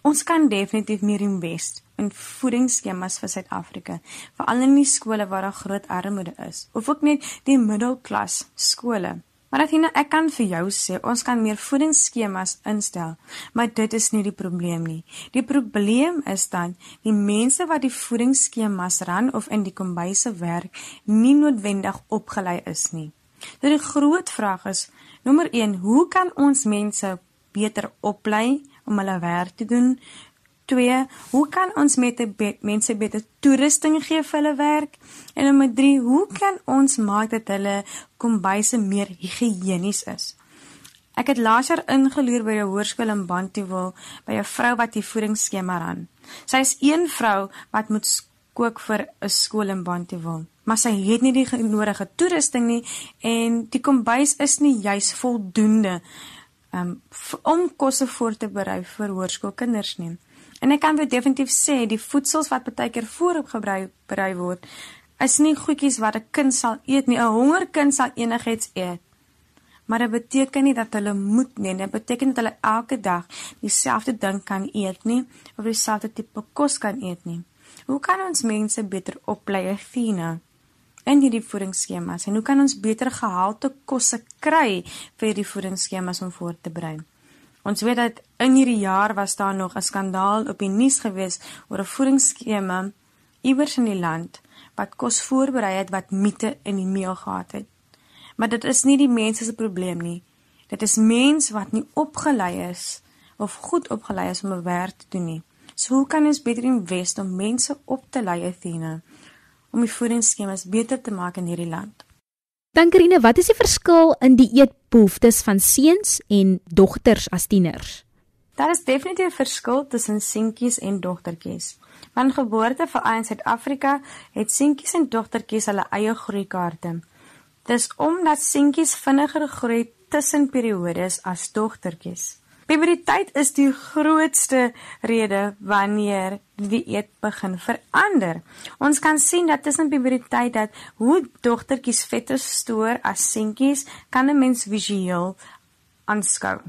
Ons 0.00 0.22
kan 0.24 0.46
definitief 0.48 1.02
meer 1.04 1.20
invest 1.26 1.82
in 2.00 2.08
voedingsskemas 2.08 3.18
vir 3.20 3.32
Suid-Afrika, 3.34 3.98
veral 4.40 4.64
in 4.64 4.72
die 4.78 4.86
skole 4.88 5.28
waar 5.28 5.44
daar 5.44 5.58
groot 5.60 5.90
armoede 5.92 6.32
is, 6.48 6.62
of 6.72 6.88
ook 6.88 7.04
net 7.04 7.28
die 7.44 7.58
middelklas 7.60 8.46
skole. 8.56 9.18
Maar 9.52 9.66
Athena, 9.66 9.92
ek 9.92 10.08
kan 10.16 10.32
vir 10.32 10.48
jou 10.56 10.64
sê, 10.72 10.96
ons 11.04 11.20
kan 11.20 11.44
meer 11.44 11.60
voedingsskemas 11.60 12.62
instel, 12.64 13.18
maar 13.52 13.68
dit 13.68 14.00
is 14.00 14.10
nie 14.16 14.24
die 14.24 14.32
probleem 14.32 14.88
nie. 14.88 15.02
Die 15.36 15.44
probleem 15.44 16.24
is 16.24 16.48
dan 16.48 16.78
die 17.04 17.12
mense 17.12 17.68
wat 17.68 17.84
die 17.84 17.92
voedingsskemas 17.92 19.02
ran 19.04 19.34
of 19.36 19.52
in 19.52 19.68
die 19.68 19.76
kombuise 19.76 20.32
werk, 20.40 20.72
nie 21.04 21.36
noodwendig 21.36 22.06
opgelei 22.08 22.62
is 22.64 22.94
nie. 22.96 23.12
Nou 23.60 23.72
die 23.72 23.82
groot 23.82 24.30
vraag 24.30 24.66
is, 24.66 24.90
nommer 25.22 25.48
1, 25.52 25.78
hoe 25.84 26.08
kan 26.08 26.32
ons 26.34 26.64
mense 26.64 27.18
beter 27.52 27.90
oplei 28.00 28.62
om 28.84 28.98
hulle 28.98 29.18
werk 29.18 29.56
te 29.56 29.64
doen? 29.64 29.98
2. 30.64 31.06
Hoe 31.30 31.48
kan 31.48 31.72
ons 31.76 31.96
met 31.96 32.20
be 32.36 32.56
mense 32.60 32.94
beter 32.96 33.24
toerusting 33.40 33.98
gee 34.04 34.22
vir 34.22 34.38
hulle 34.40 34.54
werk? 34.56 34.96
En 35.34 35.44
nommer 35.50 35.72
3. 35.74 35.98
Hoe 36.00 36.26
kan 36.32 36.60
ons 36.64 36.96
maak 36.96 37.30
dat 37.30 37.50
hulle 37.52 37.82
kombuise 38.16 38.78
meer 38.78 39.10
higiënies 39.18 40.04
is? 40.14 40.32
Ek 41.18 41.28
het 41.28 41.40
laas 41.42 41.68
jaar 41.68 41.82
ingeloer 41.92 42.44
by 42.44 42.54
'n 42.56 42.68
hoërskool 42.72 43.12
in 43.12 43.26
Bantuwil 43.26 43.94
by 44.26 44.32
'n 44.32 44.44
vrou 44.44 44.74
wat 44.76 44.92
die 44.92 45.04
voedingsskema 45.04 45.78
ran. 45.78 46.08
Sy 46.46 46.56
is 46.56 46.76
een 46.80 47.08
vrou 47.08 47.50
wat 47.70 47.88
moet 47.88 48.06
kook 48.52 48.80
vir 48.80 49.06
'n 49.20 49.28
skool 49.28 49.68
in 49.68 49.82
Bantuwil, 49.84 50.46
maar 50.64 50.78
sy 50.78 50.90
het 50.90 51.22
nie 51.22 51.32
die 51.32 51.46
nodige 51.62 52.08
toerusting 52.16 52.66
nie 52.66 52.84
en 53.20 53.66
die 53.70 53.80
kombuis 53.80 54.36
is 54.38 54.58
nie 54.60 54.80
juis 54.80 55.12
voldoende 55.12 56.00
um, 56.72 57.02
om 57.42 57.76
kosse 57.76 58.06
voor 58.06 58.36
te 58.36 58.48
berei 58.48 58.84
vir 58.84 59.08
hoërskoolkinders 59.08 59.98
nie. 59.98 60.18
En 60.60 60.70
ek 60.70 60.80
kan 60.80 60.96
vir 60.96 61.08
definitief 61.08 61.50
sê 61.50 61.86
die 61.86 61.98
voedsels 61.98 62.48
wat 62.48 62.74
baie 62.74 62.90
keer 62.90 63.06
voorop 63.06 63.48
gebruik 63.48 63.90
berei 64.06 64.34
word 64.34 64.66
is 65.22 65.38
nie 65.38 65.54
goedjies 65.54 65.98
wat 66.02 66.16
'n 66.16 66.26
kind 66.30 66.54
sal 66.54 66.76
eet 66.86 67.06
nie. 67.06 67.18
'n 67.18 67.34
Honger 67.36 67.66
kind 67.66 67.94
sal 67.94 68.10
enigiets 68.14 68.70
eet. 68.74 69.00
Maar 69.86 69.98
dit 69.98 70.10
beteken 70.10 70.64
nie 70.64 70.74
dat 70.74 70.92
hulle 70.92 71.14
moet 71.14 71.58
nie. 71.58 71.76
Dit 71.76 71.90
beteken 71.90 72.28
dat 72.34 72.36
hulle 72.36 72.56
elke 72.60 73.00
dag 73.00 73.26
dieselfde 73.60 74.18
ding 74.18 74.44
kan 74.44 74.68
eet 74.72 75.04
nie 75.04 75.26
of 75.56 75.64
dieselfde 75.64 76.12
tipe 76.12 76.44
kos 76.52 76.78
kan 76.78 77.02
eet 77.02 77.24
nie. 77.24 77.42
Hoe 77.86 78.00
kan 78.00 78.20
ons 78.20 78.42
mense 78.42 78.84
beter 78.84 79.18
oplei 79.24 79.68
Athena 79.70 80.38
in 81.04 81.20
hierdie 81.20 81.42
voedingsskemas 81.42 82.26
en 82.26 82.38
hoe 82.38 82.42
kan 82.42 82.60
ons 82.60 82.80
beter 82.80 83.10
gehalte 83.10 83.72
kosse 83.84 84.22
kry 84.38 84.84
vir 85.16 85.26
hierdie 85.26 85.46
voedingsskemas 85.46 86.22
om 86.22 86.30
voor 86.32 86.54
te 86.60 86.70
berei? 86.70 86.98
Ons 87.62 87.82
weet 87.86 87.96
dat 87.96 88.22
in 88.42 88.56
hierdie 88.58 88.80
jaar 88.82 89.14
was 89.14 89.36
daar 89.36 89.54
nog 89.54 89.76
'n 89.76 89.82
skandaal 89.82 90.48
op 90.48 90.58
die 90.58 90.68
nuus 90.68 90.98
gewees 91.00 91.40
oor 91.68 91.78
'n 91.78 91.92
voedingsskema 91.94 92.90
iewers 93.40 93.76
in 93.76 93.84
die 93.84 93.98
land 93.98 94.40
wat 94.74 94.96
kos 94.96 95.22
voorberei 95.22 95.74
het 95.76 95.90
wat 95.90 96.10
miete 96.10 96.58
in 96.62 96.76
die 96.76 96.86
meel 96.86 97.14
gehad 97.14 97.52
het. 97.52 97.66
Maar 98.36 98.48
dit 98.48 98.64
is 98.64 98.82
nie 98.82 98.96
die 98.96 99.08
mense 99.08 99.44
se 99.44 99.54
probleem 99.54 99.98
nie. 99.98 100.22
Dit 100.66 100.82
is 100.82 100.96
mense 100.96 101.52
wat 101.52 101.72
nie 101.72 101.84
opgelei 101.92 102.68
is 102.70 103.02
of 103.36 103.54
goed 103.54 103.88
opgelei 103.90 104.30
is 104.30 104.44
om 104.44 104.52
'n 104.52 104.62
werk 104.62 104.96
te 104.96 105.06
doen 105.08 105.24
nie. 105.24 105.42
So 105.82 105.96
hoe 105.96 106.06
kan 106.06 106.26
ons 106.30 106.38
beter 106.42 106.62
invest 106.68 107.18
om 107.18 107.30
mense 107.34 107.74
op 107.90 108.04
te 108.14 108.20
lei 108.22 108.44
Athena 108.46 109.00
om 109.74 109.80
die 109.82 109.90
voedingsskemas 109.90 110.66
beter 110.70 111.00
te 111.02 111.10
maak 111.10 111.40
in 111.40 111.48
hierdie 111.50 111.70
land? 111.70 112.04
Dankerine, 112.76 113.18
wat 113.24 113.40
is 113.42 113.48
die 113.50 113.56
verskil 113.58 114.12
in 114.22 114.36
die 114.38 114.46
eetbehoeftes 114.60 115.40
van 115.42 115.58
seuns 115.58 116.20
en 116.30 116.60
dogters 116.80 117.26
as 117.34 117.48
tieners? 117.50 118.04
Daar 118.54 118.70
is 118.70 118.84
definitief 118.84 119.32
'n 119.32 119.40
verskil 119.42 119.86
tussen 119.86 120.20
seentjies 120.20 120.78
en 120.78 121.00
dogtertjies. 121.00 121.78
Van 122.14 122.30
geboorte 122.32 122.86
veral 122.86 123.16
in 123.16 123.24
Suid-Afrika 123.24 124.00
het 124.32 124.52
seentjies 124.52 124.94
en 124.94 125.08
dogtertjies 125.08 125.66
hulle 125.66 125.86
eie 125.90 126.14
groeikaarte. 126.14 127.00
Dis 127.66 127.90
omdat 127.96 128.38
seentjies 128.38 128.94
vinniger 128.94 129.48
groei 129.48 129.90
tussen 130.08 130.50
periodes 130.50 131.22
as 131.22 131.52
dogtertjies. 131.52 132.41
Puberteit 132.66 133.32
is 133.38 133.52
die 133.56 133.72
grootste 133.72 134.72
rede 135.00 135.54
wanneer 135.58 136.38
die 136.56 136.82
eet 136.94 137.10
begin 137.24 137.58
verander. 137.58 138.42
Ons 138.78 139.02
kan 139.02 139.18
sien 139.18 139.50
dat 139.50 139.62
tussen 139.62 139.90
puberteit 139.90 140.52
dat 140.54 140.84
hoe 141.02 141.22
dogtertjies 141.40 142.04
vette 142.06 142.38
stoor 142.38 143.00
as 143.02 143.30
seentjies 143.32 143.86
kan 144.10 144.30
'n 144.30 144.38
mens 144.38 144.64
visueel 144.64 145.36
aanskou. 146.04 146.60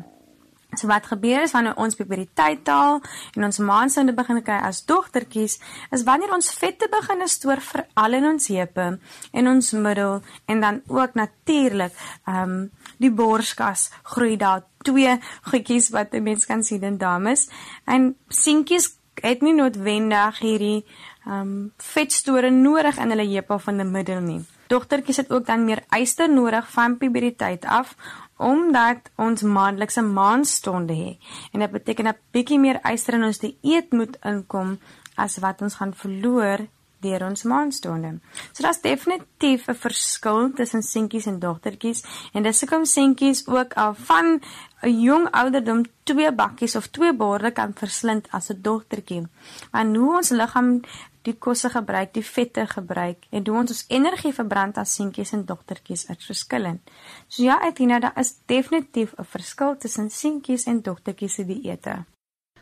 So 0.75 0.87
wat 0.87 1.05
gebeur 1.05 1.43
is 1.45 1.51
wanneer 1.53 1.77
ons 1.77 1.95
puberteit 1.95 2.63
taal 2.65 3.01
en 3.37 3.43
ons 3.43 3.59
maansinde 3.61 4.13
begin 4.13 4.41
kry 4.45 4.57
as 4.65 4.81
dogtertjies, 4.89 5.59
is 5.93 6.03
wanneer 6.03 6.33
ons 6.33 6.53
vette 6.57 6.89
begin 6.89 7.27
stoor 7.29 7.61
vir 7.61 7.85
al 7.93 8.17
in 8.17 8.25
ons 8.25 8.47
heupe 8.47 8.87
en 9.31 9.47
ons 9.47 9.71
middel 9.71 10.21
en 10.45 10.59
dan 10.65 10.81
ook 10.87 11.13
natuurlik 11.13 11.93
ehm 12.25 12.43
um, 12.43 12.71
die 12.97 13.11
borskas 13.11 13.89
groei 14.03 14.37
daar 14.37 14.63
twee 14.83 15.19
goedjies 15.49 15.89
wat 15.89 16.13
'n 16.13 16.23
mens 16.23 16.45
kan 16.45 16.63
sien 16.63 16.83
in 16.83 16.97
dames. 16.97 17.49
En 17.85 18.15
seentjies 18.27 18.97
het 19.21 19.41
nie 19.41 19.53
noodwendig 19.53 20.39
hierdie 20.39 20.85
ehm 21.25 21.41
um, 21.41 21.71
vetstore 21.77 22.49
nodig 22.49 22.97
in 22.97 23.09
hulle 23.09 23.27
heupe 23.27 23.59
van 23.59 23.77
die 23.77 23.85
middel 23.85 24.19
nie. 24.21 24.41
Dogtertjies 24.67 25.17
het 25.17 25.31
ook 25.31 25.45
dan 25.45 25.65
meer 25.65 25.83
yster 25.89 26.29
nodig 26.29 26.69
van 26.71 26.97
puberteit 26.97 27.65
af 27.65 27.95
omdat 28.37 29.11
ons 29.15 29.41
maandelikse 29.41 30.01
maanstonde 30.01 30.95
het. 30.95 31.17
En 31.51 31.59
dit 31.59 31.71
beteken 31.71 32.07
'n 32.07 32.17
bietjie 32.31 32.59
meer 32.59 32.79
yster 32.91 33.13
in 33.13 33.23
ons 33.23 33.39
dieet 33.39 33.91
moet 33.91 34.17
inkom 34.23 34.79
as 35.15 35.37
wat 35.37 35.61
ons 35.61 35.75
gaan 35.75 35.93
verloor 35.93 36.67
deur 37.03 37.25
ons 37.27 37.43
maanstonde. 37.43 38.19
So 38.51 38.63
daar's 38.63 38.81
definitief 38.81 39.67
'n 39.67 39.75
verskil 39.75 40.51
tussen 40.55 40.83
seentjies 40.83 41.27
en 41.27 41.39
dogtertjies 41.39 42.03
en 42.33 42.43
dis 42.43 42.61
hoekom 42.61 42.85
seentjies 42.85 43.47
ook 43.47 43.73
al 43.73 43.93
van 43.93 44.39
'n 44.81 45.01
jong 45.01 45.27
ouderdom 45.31 45.85
twee 46.03 46.31
bakkies 46.31 46.75
of 46.75 46.87
twee 46.87 47.13
borde 47.13 47.51
kan 47.51 47.73
verslind 47.73 48.27
as 48.31 48.49
'n 48.49 48.61
dogtertjie. 48.61 49.27
Want 49.71 49.95
hoe 49.95 50.15
ons 50.15 50.29
liggaam 50.29 50.81
die 51.21 51.35
kosse 51.39 51.69
gebruik, 51.69 52.13
die 52.13 52.25
vette 52.25 52.65
gebruik 52.67 53.27
en 53.31 53.47
hoe 53.47 53.57
ons 53.57 53.71
ons 53.71 53.85
energie 53.87 54.33
verbrand 54.33 54.77
as 54.77 54.95
seentjies 54.95 55.31
en 55.31 55.45
dogtertjies 55.45 56.05
is 56.09 56.25
verskillend. 56.25 56.81
So 57.27 57.43
ja, 57.43 57.61
Etina, 57.67 57.99
daar 57.99 58.17
is 58.19 58.35
definitief 58.45 59.13
'n 59.17 59.23
verskil 59.23 59.77
tussen 59.77 60.09
seentjies 60.09 60.65
en 60.65 60.81
dogtertjies 60.81 61.33
se 61.33 61.45
dieete. 61.45 62.05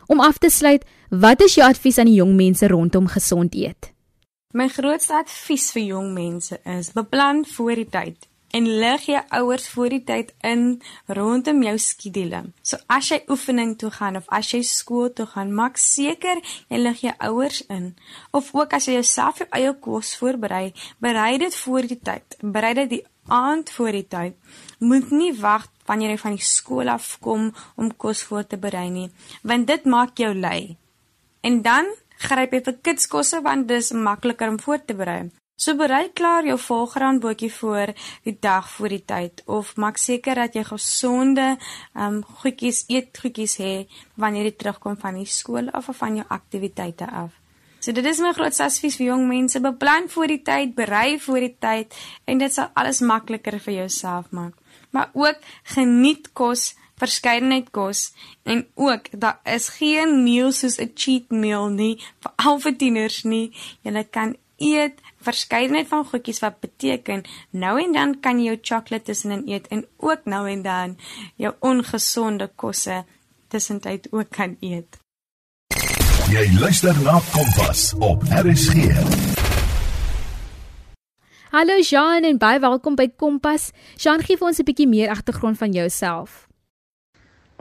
Om 0.06 0.20
af 0.20 0.38
te 0.38 0.50
sluit, 0.50 0.84
wat 1.10 1.42
is 1.42 1.54
jou 1.54 1.68
advies 1.68 1.98
aan 1.98 2.10
die 2.10 2.14
jong 2.14 2.34
mense 2.36 2.68
rondom 2.68 3.06
gesond 3.06 3.54
eet? 3.54 3.92
My 4.52 4.68
grootste 4.68 5.14
advies 5.16 5.70
vir 5.72 5.86
jong 5.94 6.10
mense 6.12 6.58
is: 6.68 6.92
beplan 6.92 7.46
voor 7.54 7.78
die 7.80 7.88
tyd 7.88 8.28
en 8.52 8.66
lig 8.68 9.06
jou 9.08 9.20
ouers 9.38 9.68
voor 9.72 9.88
die 9.94 10.02
tyd 10.04 10.34
in 10.44 10.82
rondom 11.08 11.62
jou 11.64 11.72
skedule. 11.80 12.42
So 12.60 12.76
as 12.92 13.08
jy 13.08 13.22
oefening 13.32 13.78
toe 13.80 13.88
gaan 13.94 14.18
of 14.20 14.28
as 14.28 14.50
jy 14.52 14.60
skool 14.68 15.08
toe 15.16 15.24
gaan, 15.30 15.54
maak 15.56 15.80
seker 15.80 16.42
jy 16.68 16.82
lig 16.82 17.00
jou 17.06 17.14
ouers 17.30 17.62
in. 17.72 17.94
Of 18.36 18.50
ook 18.52 18.76
as 18.76 18.90
jy 18.90 18.98
jouself 18.98 19.40
jou 19.40 19.48
eie 19.56 19.72
kos 19.80 20.12
voorberei, 20.20 20.74
berei 21.00 21.38
dit 21.40 21.56
voor 21.62 21.88
die 21.88 22.00
tyd. 22.04 22.36
Berei 22.44 22.74
dit 22.82 22.92
die 22.98 23.02
aand 23.32 23.72
voor 23.72 23.96
die 23.96 24.04
tyd. 24.04 24.36
Moet 24.84 25.16
nie 25.16 25.32
wag 25.40 25.64
wanneer 25.88 26.12
jy 26.12 26.20
van 26.26 26.36
die 26.36 26.44
skool 26.44 26.92
af 26.92 27.16
kom 27.24 27.48
om 27.80 27.88
kos 27.96 28.20
voor 28.28 28.44
te 28.44 28.60
berei 28.60 28.90
nie, 28.92 29.08
want 29.48 29.66
dit 29.66 29.88
maak 29.88 30.20
jou 30.20 30.34
lui. 30.36 30.76
En 31.40 31.62
dan 31.64 31.88
gryp 32.22 32.56
vir 32.58 32.80
kitskosse 32.88 33.42
want 33.44 33.68
dis 33.68 33.92
makliker 33.92 34.52
om 34.52 34.60
voor 34.60 34.84
te 34.84 34.94
berei. 34.94 35.30
So 35.62 35.76
berei 35.78 36.08
klaar 36.10 36.46
jou 36.46 36.56
volgraanbootjie 36.58 37.52
voor 37.54 37.92
die 38.24 38.34
dag 38.40 38.70
voor 38.70 38.88
die 38.88 39.04
tyd 39.06 39.42
of 39.46 39.76
maak 39.76 40.00
seker 40.00 40.40
dat 40.40 40.56
jy 40.58 40.64
gesonde 40.66 41.44
um, 41.94 42.22
goedjies 42.40 42.84
eet 42.88 43.20
goedjies 43.22 43.58
hê 43.60 43.74
wanneer 44.18 44.48
jy 44.48 44.56
terugkom 44.58 44.96
van 44.98 45.20
die 45.20 45.28
skool 45.28 45.70
of 45.76 45.92
van 46.00 46.18
jou 46.18 46.26
aktiwiteite 46.28 47.06
af. 47.06 47.30
So 47.82 47.94
dit 47.94 48.06
is 48.06 48.18
my 48.22 48.32
grootste 48.34 48.64
advies 48.64 48.96
vir 48.98 49.08
jong 49.12 49.24
mense, 49.26 49.60
beplan 49.62 50.08
voor 50.10 50.30
die 50.30 50.42
tyd, 50.46 50.74
berei 50.74 51.18
voor 51.22 51.42
die 51.42 51.54
tyd 51.58 51.94
en 52.30 52.42
dit 52.42 52.54
sal 52.54 52.70
alles 52.78 53.02
makliker 53.02 53.58
vir 53.62 53.82
jouself 53.82 54.30
maak. 54.30 54.54
Maar 54.90 55.10
ook 55.14 55.38
geniet 55.76 56.30
kos 56.32 56.72
verskeidenheid 57.02 57.70
kos 57.74 58.12
en 58.42 58.66
ook 58.74 59.10
daar 59.10 59.40
is 59.44 59.68
geen 59.78 60.22
meal 60.22 60.52
soos 60.52 60.78
'n 60.78 60.92
cheat 60.94 61.30
meal 61.30 61.68
nie 61.68 61.94
vir 62.22 62.32
al 62.36 62.58
vir 62.60 62.76
tieners 62.76 63.22
nie. 63.24 63.52
Jy 63.82 64.04
kan 64.10 64.36
eet 64.58 65.00
verskeidenheid 65.22 65.88
van 65.88 66.04
goedjies 66.04 66.42
wat 66.44 66.60
beteken 66.60 67.24
nou 67.50 67.74
en 67.82 67.92
dan 67.92 68.20
kan 68.20 68.38
jy 68.38 68.44
jou 68.44 68.58
chocolate 68.62 69.04
tussenin 69.04 69.48
eet 69.48 69.68
en 69.68 69.86
ook 69.96 70.24
nou 70.24 70.48
en 70.50 70.62
dan 70.62 70.96
jou 71.36 71.54
ongesonde 71.60 72.50
kosse 72.56 73.04
tussentyd 73.48 74.08
ook 74.10 74.30
kan 74.30 74.56
eet. 74.60 74.98
Jy 76.30 76.46
luister 76.60 76.94
na 77.02 77.20
Kompas 77.32 77.92
op 77.98 78.22
RSG. 78.22 78.74
Hallo 81.52 81.80
Jean 81.80 82.24
en 82.24 82.38
baie 82.38 82.60
welkom 82.60 82.94
by 82.96 83.10
Kompas. 83.16 83.70
Jean 83.96 84.22
gee 84.24 84.36
vir 84.36 84.46
ons 84.46 84.58
'n 84.58 84.64
bietjie 84.64 84.88
meer 84.88 85.10
agtergrond 85.10 85.58
van 85.58 85.72
jouself. 85.72 86.51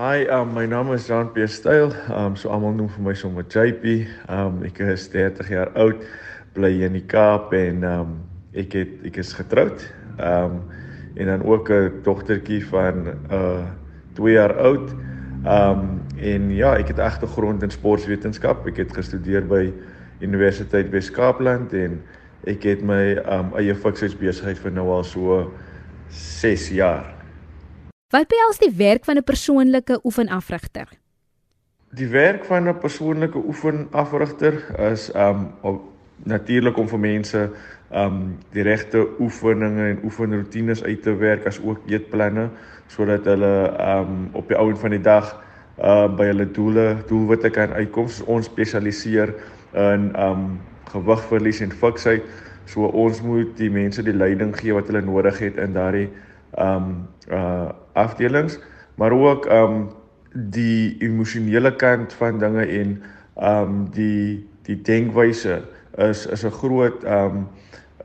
Hi, 0.02 0.26
um, 0.34 0.56
my 0.56 0.66
naam 0.66 0.96
is 0.96 1.06
Jean 1.06 1.28
Pierre 1.30 1.48
Styl. 1.48 1.92
Um 2.10 2.34
so 2.36 2.50
almal 2.50 2.72
noem 2.74 2.88
vir 2.90 3.04
my 3.06 3.12
sommer 3.14 3.44
JP. 3.46 3.92
Um 4.34 4.64
ek 4.66 4.80
is 4.82 5.04
30 5.14 5.52
jaar 5.54 5.70
oud, 5.78 6.02
bly 6.56 6.72
in 6.88 6.98
die 6.98 7.04
Kaap 7.06 7.54
en 7.54 7.86
um 7.86 8.16
ek 8.58 8.74
het 8.80 8.96
ek 9.06 9.20
is 9.22 9.36
getroud. 9.38 9.86
Um 10.18 10.64
en 11.22 11.30
dan 11.30 11.46
ook 11.46 11.70
'n 11.70 12.02
dogtertjie 12.02 12.64
van 12.72 13.14
uh 13.30 13.70
2 14.18 14.34
jaar 14.34 14.56
oud. 14.58 14.90
Um 15.46 16.02
en 16.18 16.50
ja, 16.50 16.74
ek 16.82 16.96
het 16.96 17.06
agtergrond 17.12 17.62
in 17.62 17.70
sportwetenskap. 17.70 18.66
Ek 18.66 18.82
het 18.82 18.98
gestudeer 18.98 19.46
by 19.46 19.70
Universiteit 20.26 20.90
Wes-Kaapland 20.90 21.78
en 21.78 22.02
ek 22.50 22.64
het 22.64 22.82
my 22.82 23.22
um 23.30 23.54
eie 23.54 23.78
fikshuisbesigheid 23.78 24.58
vir 24.66 24.72
nou 24.72 24.90
al 24.98 25.04
so 25.04 25.52
6 26.10 26.72
jaar. 26.74 27.21
Wat 28.12 28.28
behels 28.28 28.58
die 28.60 28.74
werk 28.76 29.06
van 29.08 29.16
'n 29.16 29.24
persoonlike 29.24 30.00
oefenafrigter? 30.04 30.88
Die 31.96 32.08
werk 32.08 32.46
van 32.46 32.68
'n 32.68 32.78
persoonlike 32.78 33.38
oefenafrigter 33.38 34.54
is 34.92 35.12
um 35.16 35.54
natuurlik 36.24 36.78
om 36.78 36.88
vir 36.88 37.00
mense 37.00 37.50
um 37.92 38.38
die 38.52 38.64
regte 38.64 39.08
oefeninge 39.20 39.90
en 39.90 40.00
oefenroetines 40.04 40.84
uit 40.84 41.02
te 41.02 41.16
werk 41.16 41.46
as 41.46 41.60
ook 41.64 41.80
eetplanne 41.88 42.50
sodat 42.88 43.26
hulle 43.26 43.78
um 43.80 44.30
op 44.32 44.48
die 44.48 44.58
ouend 44.58 44.80
van 44.80 44.90
die 44.90 45.02
dag 45.02 45.44
uh 45.80 46.16
by 46.16 46.26
hulle 46.26 46.52
doele 46.52 46.98
doelwitte 47.08 47.50
kan 47.50 47.72
uitkom. 47.74 48.08
Ons 48.26 48.46
spesialiseer 48.46 49.34
in 49.74 50.12
um 50.20 50.60
gewigverlies 50.92 51.62
en 51.62 51.72
fiksheid. 51.72 52.22
So 52.66 52.86
ons 52.86 53.22
moet 53.22 53.58
die 53.58 53.72
mense 53.72 54.04
die 54.04 54.14
leiding 54.14 54.58
gee 54.58 54.74
wat 54.74 54.88
hulle 54.88 55.02
nodig 55.02 55.40
het 55.40 55.56
in 55.58 55.74
daardie 55.74 56.10
um 56.58 57.08
uh 57.30 57.70
afdelings, 57.94 58.60
maar 58.96 59.12
ook 59.12 59.46
um 59.46 59.90
die 60.34 60.96
emosionele 61.00 61.76
kant 61.76 62.14
van 62.14 62.40
dinge 62.40 62.66
en 62.66 63.04
um 63.36 63.88
die 63.92 64.48
die 64.68 64.82
denkwyse 64.82 65.62
is 65.98 66.26
is 66.26 66.44
'n 66.46 66.52
groot 66.52 67.04
um 67.04 67.48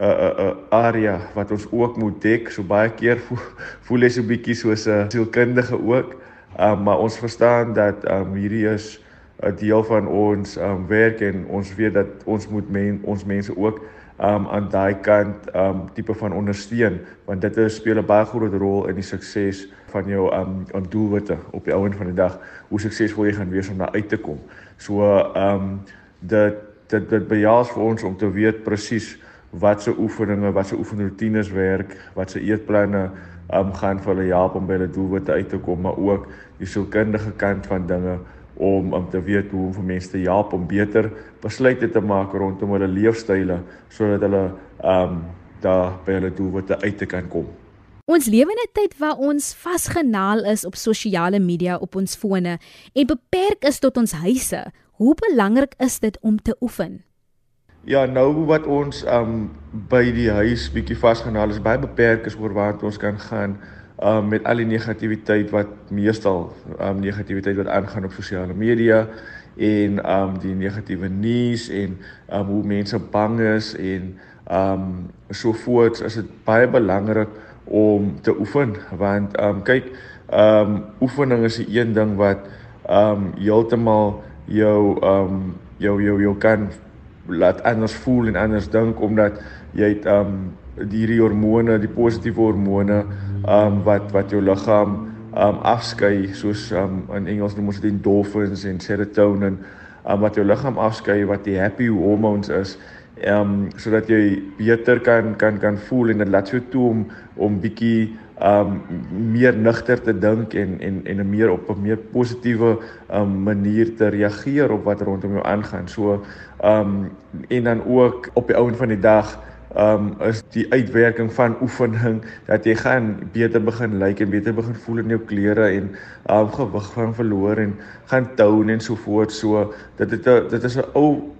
'n 0.01 0.05
'n 0.05 0.35
'n 0.47 0.57
area 0.71 1.21
wat 1.35 1.51
ons 1.51 1.67
ook 1.71 1.97
moet 1.97 2.23
dek. 2.23 2.51
So 2.51 2.63
baie 2.63 2.91
keer 2.91 3.19
voel, 3.19 3.39
voel 3.87 4.01
jy 4.01 4.09
so 4.09 4.23
bietjie 4.23 4.55
soos 4.55 4.87
'n 4.87 5.11
sielkundige 5.11 5.79
ook. 5.79 6.17
Um 6.59 6.83
maar 6.83 6.99
ons 6.99 7.19
verstaan 7.19 7.73
dat 7.73 8.11
um 8.11 8.35
hierdie 8.35 8.67
is 8.69 9.01
'n 9.43 9.55
deel 9.57 9.85
van 9.85 10.09
ons 10.09 10.57
um 10.57 10.87
werk 10.87 11.21
en 11.21 11.47
ons 11.47 11.75
weet 11.75 11.95
dat 11.95 12.07
ons 12.25 12.49
moet 12.49 12.71
men, 12.71 13.01
ons 13.03 13.25
mense 13.25 13.57
ook 13.57 13.81
um 14.19 14.47
aan 14.49 14.69
daai 14.73 14.95
kant 15.05 15.49
um 15.55 15.85
tipe 15.93 16.15
van 16.15 16.33
ondersteun 16.33 17.01
want 17.25 17.41
dit 17.41 17.73
speel 17.73 17.99
'n 17.99 18.07
baie 18.07 18.25
groot 18.25 18.53
rol 18.53 18.89
in 18.89 18.95
die 18.95 19.05
sukses 19.05 19.69
van 19.93 20.07
jou 20.09 20.33
um 20.35 20.65
aan 20.73 20.87
doelwitte 20.89 21.37
op 21.51 21.65
die 21.65 21.75
ouend 21.75 21.97
van 21.97 22.07
die 22.07 22.15
dag 22.15 22.39
hoe 22.69 22.81
suksesvol 22.81 23.27
jy 23.27 23.33
gaan 23.33 23.51
wees 23.51 23.69
om 23.69 23.79
daar 23.79 23.93
uit 23.93 24.09
te 24.09 24.17
kom. 24.17 24.39
So 24.77 25.03
um 25.35 25.81
dit 26.21 26.55
dit 26.89 27.11
dit 27.11 27.29
behels 27.29 27.71
vir 27.71 27.83
ons 27.83 28.03
om 28.03 28.17
te 28.17 28.31
weet 28.31 28.65
presies 28.65 29.19
wat 29.51 29.83
se 29.83 29.95
oefeninge, 29.99 30.53
wat 30.53 30.67
se 30.67 30.77
oefenroetines 30.77 31.51
werk, 31.51 31.97
wat 32.15 32.31
se 32.31 32.41
eetplanne 32.41 33.11
um 33.55 33.73
gaan 33.73 34.01
vir 34.03 34.15
hulle 34.15 34.33
help 34.33 34.55
om 34.55 34.67
by 34.67 34.73
hulle 34.73 34.91
doelwitte 34.91 35.33
uit 35.33 35.49
te 35.49 35.59
kom, 35.59 35.81
maar 35.81 35.97
ook 35.97 36.27
die 36.59 36.67
sielkundige 36.67 37.33
kant 37.37 37.67
van 37.67 37.87
dinge 37.87 38.19
om 38.57 38.93
om 38.93 39.11
te 39.11 39.21
weet 39.23 39.51
hoe 39.51 39.67
om 39.67 39.75
vir 39.75 39.89
mense 39.93 40.11
te 40.11 40.19
help 40.25 40.53
om 40.53 40.67
beter 40.67 41.11
besluite 41.43 41.91
te 41.91 42.01
maak 42.01 42.33
rondom 42.33 42.73
hulle 42.77 42.89
leefstyle 42.89 43.61
sodat 43.89 44.25
hulle 44.29 44.45
ehm 44.83 45.17
um, 45.17 45.25
daar 45.65 45.95
by 46.05 46.19
hulle 46.19 46.31
doelwitte 46.37 46.77
uit 46.83 46.99
te 46.99 47.07
kan 47.09 47.29
kom. 47.33 47.47
Ons 48.07 48.27
lewe 48.31 48.53
in 48.53 48.61
'n 48.63 48.73
tyd 48.73 48.99
waar 48.99 49.17
ons 49.19 49.55
vasgenaal 49.55 50.45
is 50.45 50.65
op 50.65 50.75
sosiale 50.75 51.39
media 51.39 51.77
op 51.77 51.97
ons 51.97 52.17
fone 52.17 52.59
en 52.93 53.07
beperk 53.07 53.65
is 53.65 53.79
tot 53.79 53.97
ons 53.97 54.13
huise. 54.13 54.65
Hoe 54.91 55.15
belangrik 55.15 55.75
is 55.79 55.99
dit 55.99 56.19
om 56.21 56.43
te 56.43 56.57
oefen? 56.61 57.03
Ja, 57.85 58.07
nou 58.07 58.45
wat 58.47 58.67
ons 58.67 59.05
ehm 59.05 59.23
um, 59.23 59.51
by 59.89 60.13
die 60.13 60.31
huis 60.31 60.73
bietjie 60.73 60.97
vasgenaal 60.99 61.51
is, 61.51 61.63
baie 61.63 61.79
beperk 61.79 62.27
is 62.27 62.37
oor 62.37 62.53
waar 62.53 62.83
ons 62.83 62.97
kan 62.97 63.19
gaan 63.19 63.59
um, 64.03 64.29
met 64.29 64.45
al 64.45 64.57
die 64.57 64.69
negativiteit 64.69 65.51
wat 65.51 65.91
meestal 65.91 66.53
um, 66.81 67.01
negativiteit 67.01 67.57
wat 67.57 67.73
aangaan 67.73 68.05
op 68.05 68.13
sosiale 68.13 68.55
media 68.55 69.07
en 69.57 70.01
um 70.05 70.37
die 70.41 70.55
negatiewe 70.55 71.09
nuus 71.09 71.69
en 71.73 71.97
um 72.29 72.49
hoe 72.53 72.63
mense 72.65 72.99
bang 73.13 73.39
is 73.41 73.73
en 73.81 74.13
um 74.53 74.83
so 75.33 75.53
voort 75.65 76.01
is 76.05 76.19
dit 76.21 76.29
baie 76.45 76.69
belangrik 76.69 77.33
om 77.65 78.13
te 78.23 78.35
oefen 78.37 78.77
want 79.01 79.33
um 79.41 79.63
kyk 79.65 79.89
um 80.29 80.83
oefening 81.01 81.45
is 81.49 81.59
'n 81.59 81.73
een 81.73 81.93
ding 81.97 82.17
wat 82.21 82.45
um 82.89 83.33
heeltemal 83.37 84.23
jou 84.45 85.01
um 85.01 85.57
jou 85.79 86.03
jou 86.03 86.21
jou 86.21 86.37
kan 86.37 86.69
laat 87.27 87.63
anders 87.63 87.95
voel 88.05 88.29
en 88.29 88.37
anders 88.37 88.69
dink 88.69 89.01
omdat 89.01 89.41
jy 89.73 89.89
het 89.89 90.07
um 90.07 90.53
hierdie 90.77 91.21
hormone, 91.21 91.79
die 91.79 91.93
positiewe 91.93 92.51
hormone, 92.51 93.05
um 93.47 93.83
wat 93.85 94.13
wat 94.13 94.31
jou 94.31 94.43
liggaam 94.43 94.97
um 95.37 95.59
afskei 95.63 96.29
soos 96.35 96.71
um 96.73 97.05
in 97.17 97.27
Engels 97.27 97.57
noem 97.57 97.73
ons 97.73 97.81
dit 97.81 97.91
endorphins 97.93 98.65
en 98.65 98.81
serotonin 98.81 99.59
um, 100.07 100.21
wat 100.21 100.37
jou 100.39 100.45
liggaam 100.47 100.79
afskei 100.79 101.25
wat 101.29 101.45
die 101.45 101.59
happy 101.61 101.89
hormones 101.93 102.49
is 102.49 102.77
ehm 103.17 103.41
um, 103.41 103.53
sodat 103.81 104.11
jy 104.13 104.43
beter 104.59 105.01
kan 105.01 105.35
kan 105.41 105.59
kan 105.59 105.79
voel 105.89 106.13
en 106.13 106.21
dit 106.21 106.29
laat 106.29 106.51
jou 106.53 106.61
toe 106.73 106.89
om 106.91 107.05
om 107.37 107.61
bietjie 107.61 108.13
ehm 108.37 108.75
um, 108.75 109.31
meer 109.33 109.57
nugter 109.57 110.03
te 110.05 110.13
dink 110.13 110.55
en 110.55 110.77
en 110.81 111.01
en 111.05 111.21
'n 111.21 111.31
meer 111.31 111.51
op 111.51 111.71
'n 111.71 111.83
meer 111.83 111.97
positiewe 111.97 112.77
ehm 113.09 113.23
um, 113.23 113.43
manier 113.43 113.97
te 113.97 114.09
reageer 114.09 114.73
op 114.73 114.85
wat 114.85 115.01
rondom 115.01 115.33
jou 115.33 115.45
aangaan. 115.45 115.89
So 115.89 116.23
ehm 116.61 116.81
um, 116.81 117.11
en 117.49 117.65
dan 117.65 117.85
ook 117.87 118.29
op 118.35 118.47
die 118.47 118.57
ouen 118.57 118.77
van 118.77 118.89
die 118.89 119.01
dag 119.01 119.39
um 119.77 120.15
is 120.25 120.41
die 120.55 120.65
uitwerking 120.73 121.29
van 121.37 121.57
oefening 121.61 122.23
dat 122.47 122.65
jy 122.65 122.75
gaan 122.81 123.11
beter 123.35 123.61
begin 123.61 123.99
lyk 124.01 124.23
en 124.25 124.33
beter 124.33 124.55
begin 124.57 124.79
voel 124.87 125.03
in 125.03 125.13
jou 125.15 125.21
klere 125.29 125.69
en 125.69 125.91
um 126.33 126.49
gewig 126.55 126.89
gaan 126.95 127.13
verloor 127.15 127.61
en 127.61 127.77
gaan 128.13 128.29
tone 128.41 128.73
en 128.73 128.81
so 128.81 128.97
voort. 128.97 129.33
So 129.33 129.73
dit 130.01 130.11
het 130.11 130.27
a, 130.27 130.41
dit 130.49 130.65
is 130.65 130.77
'n 130.77 130.89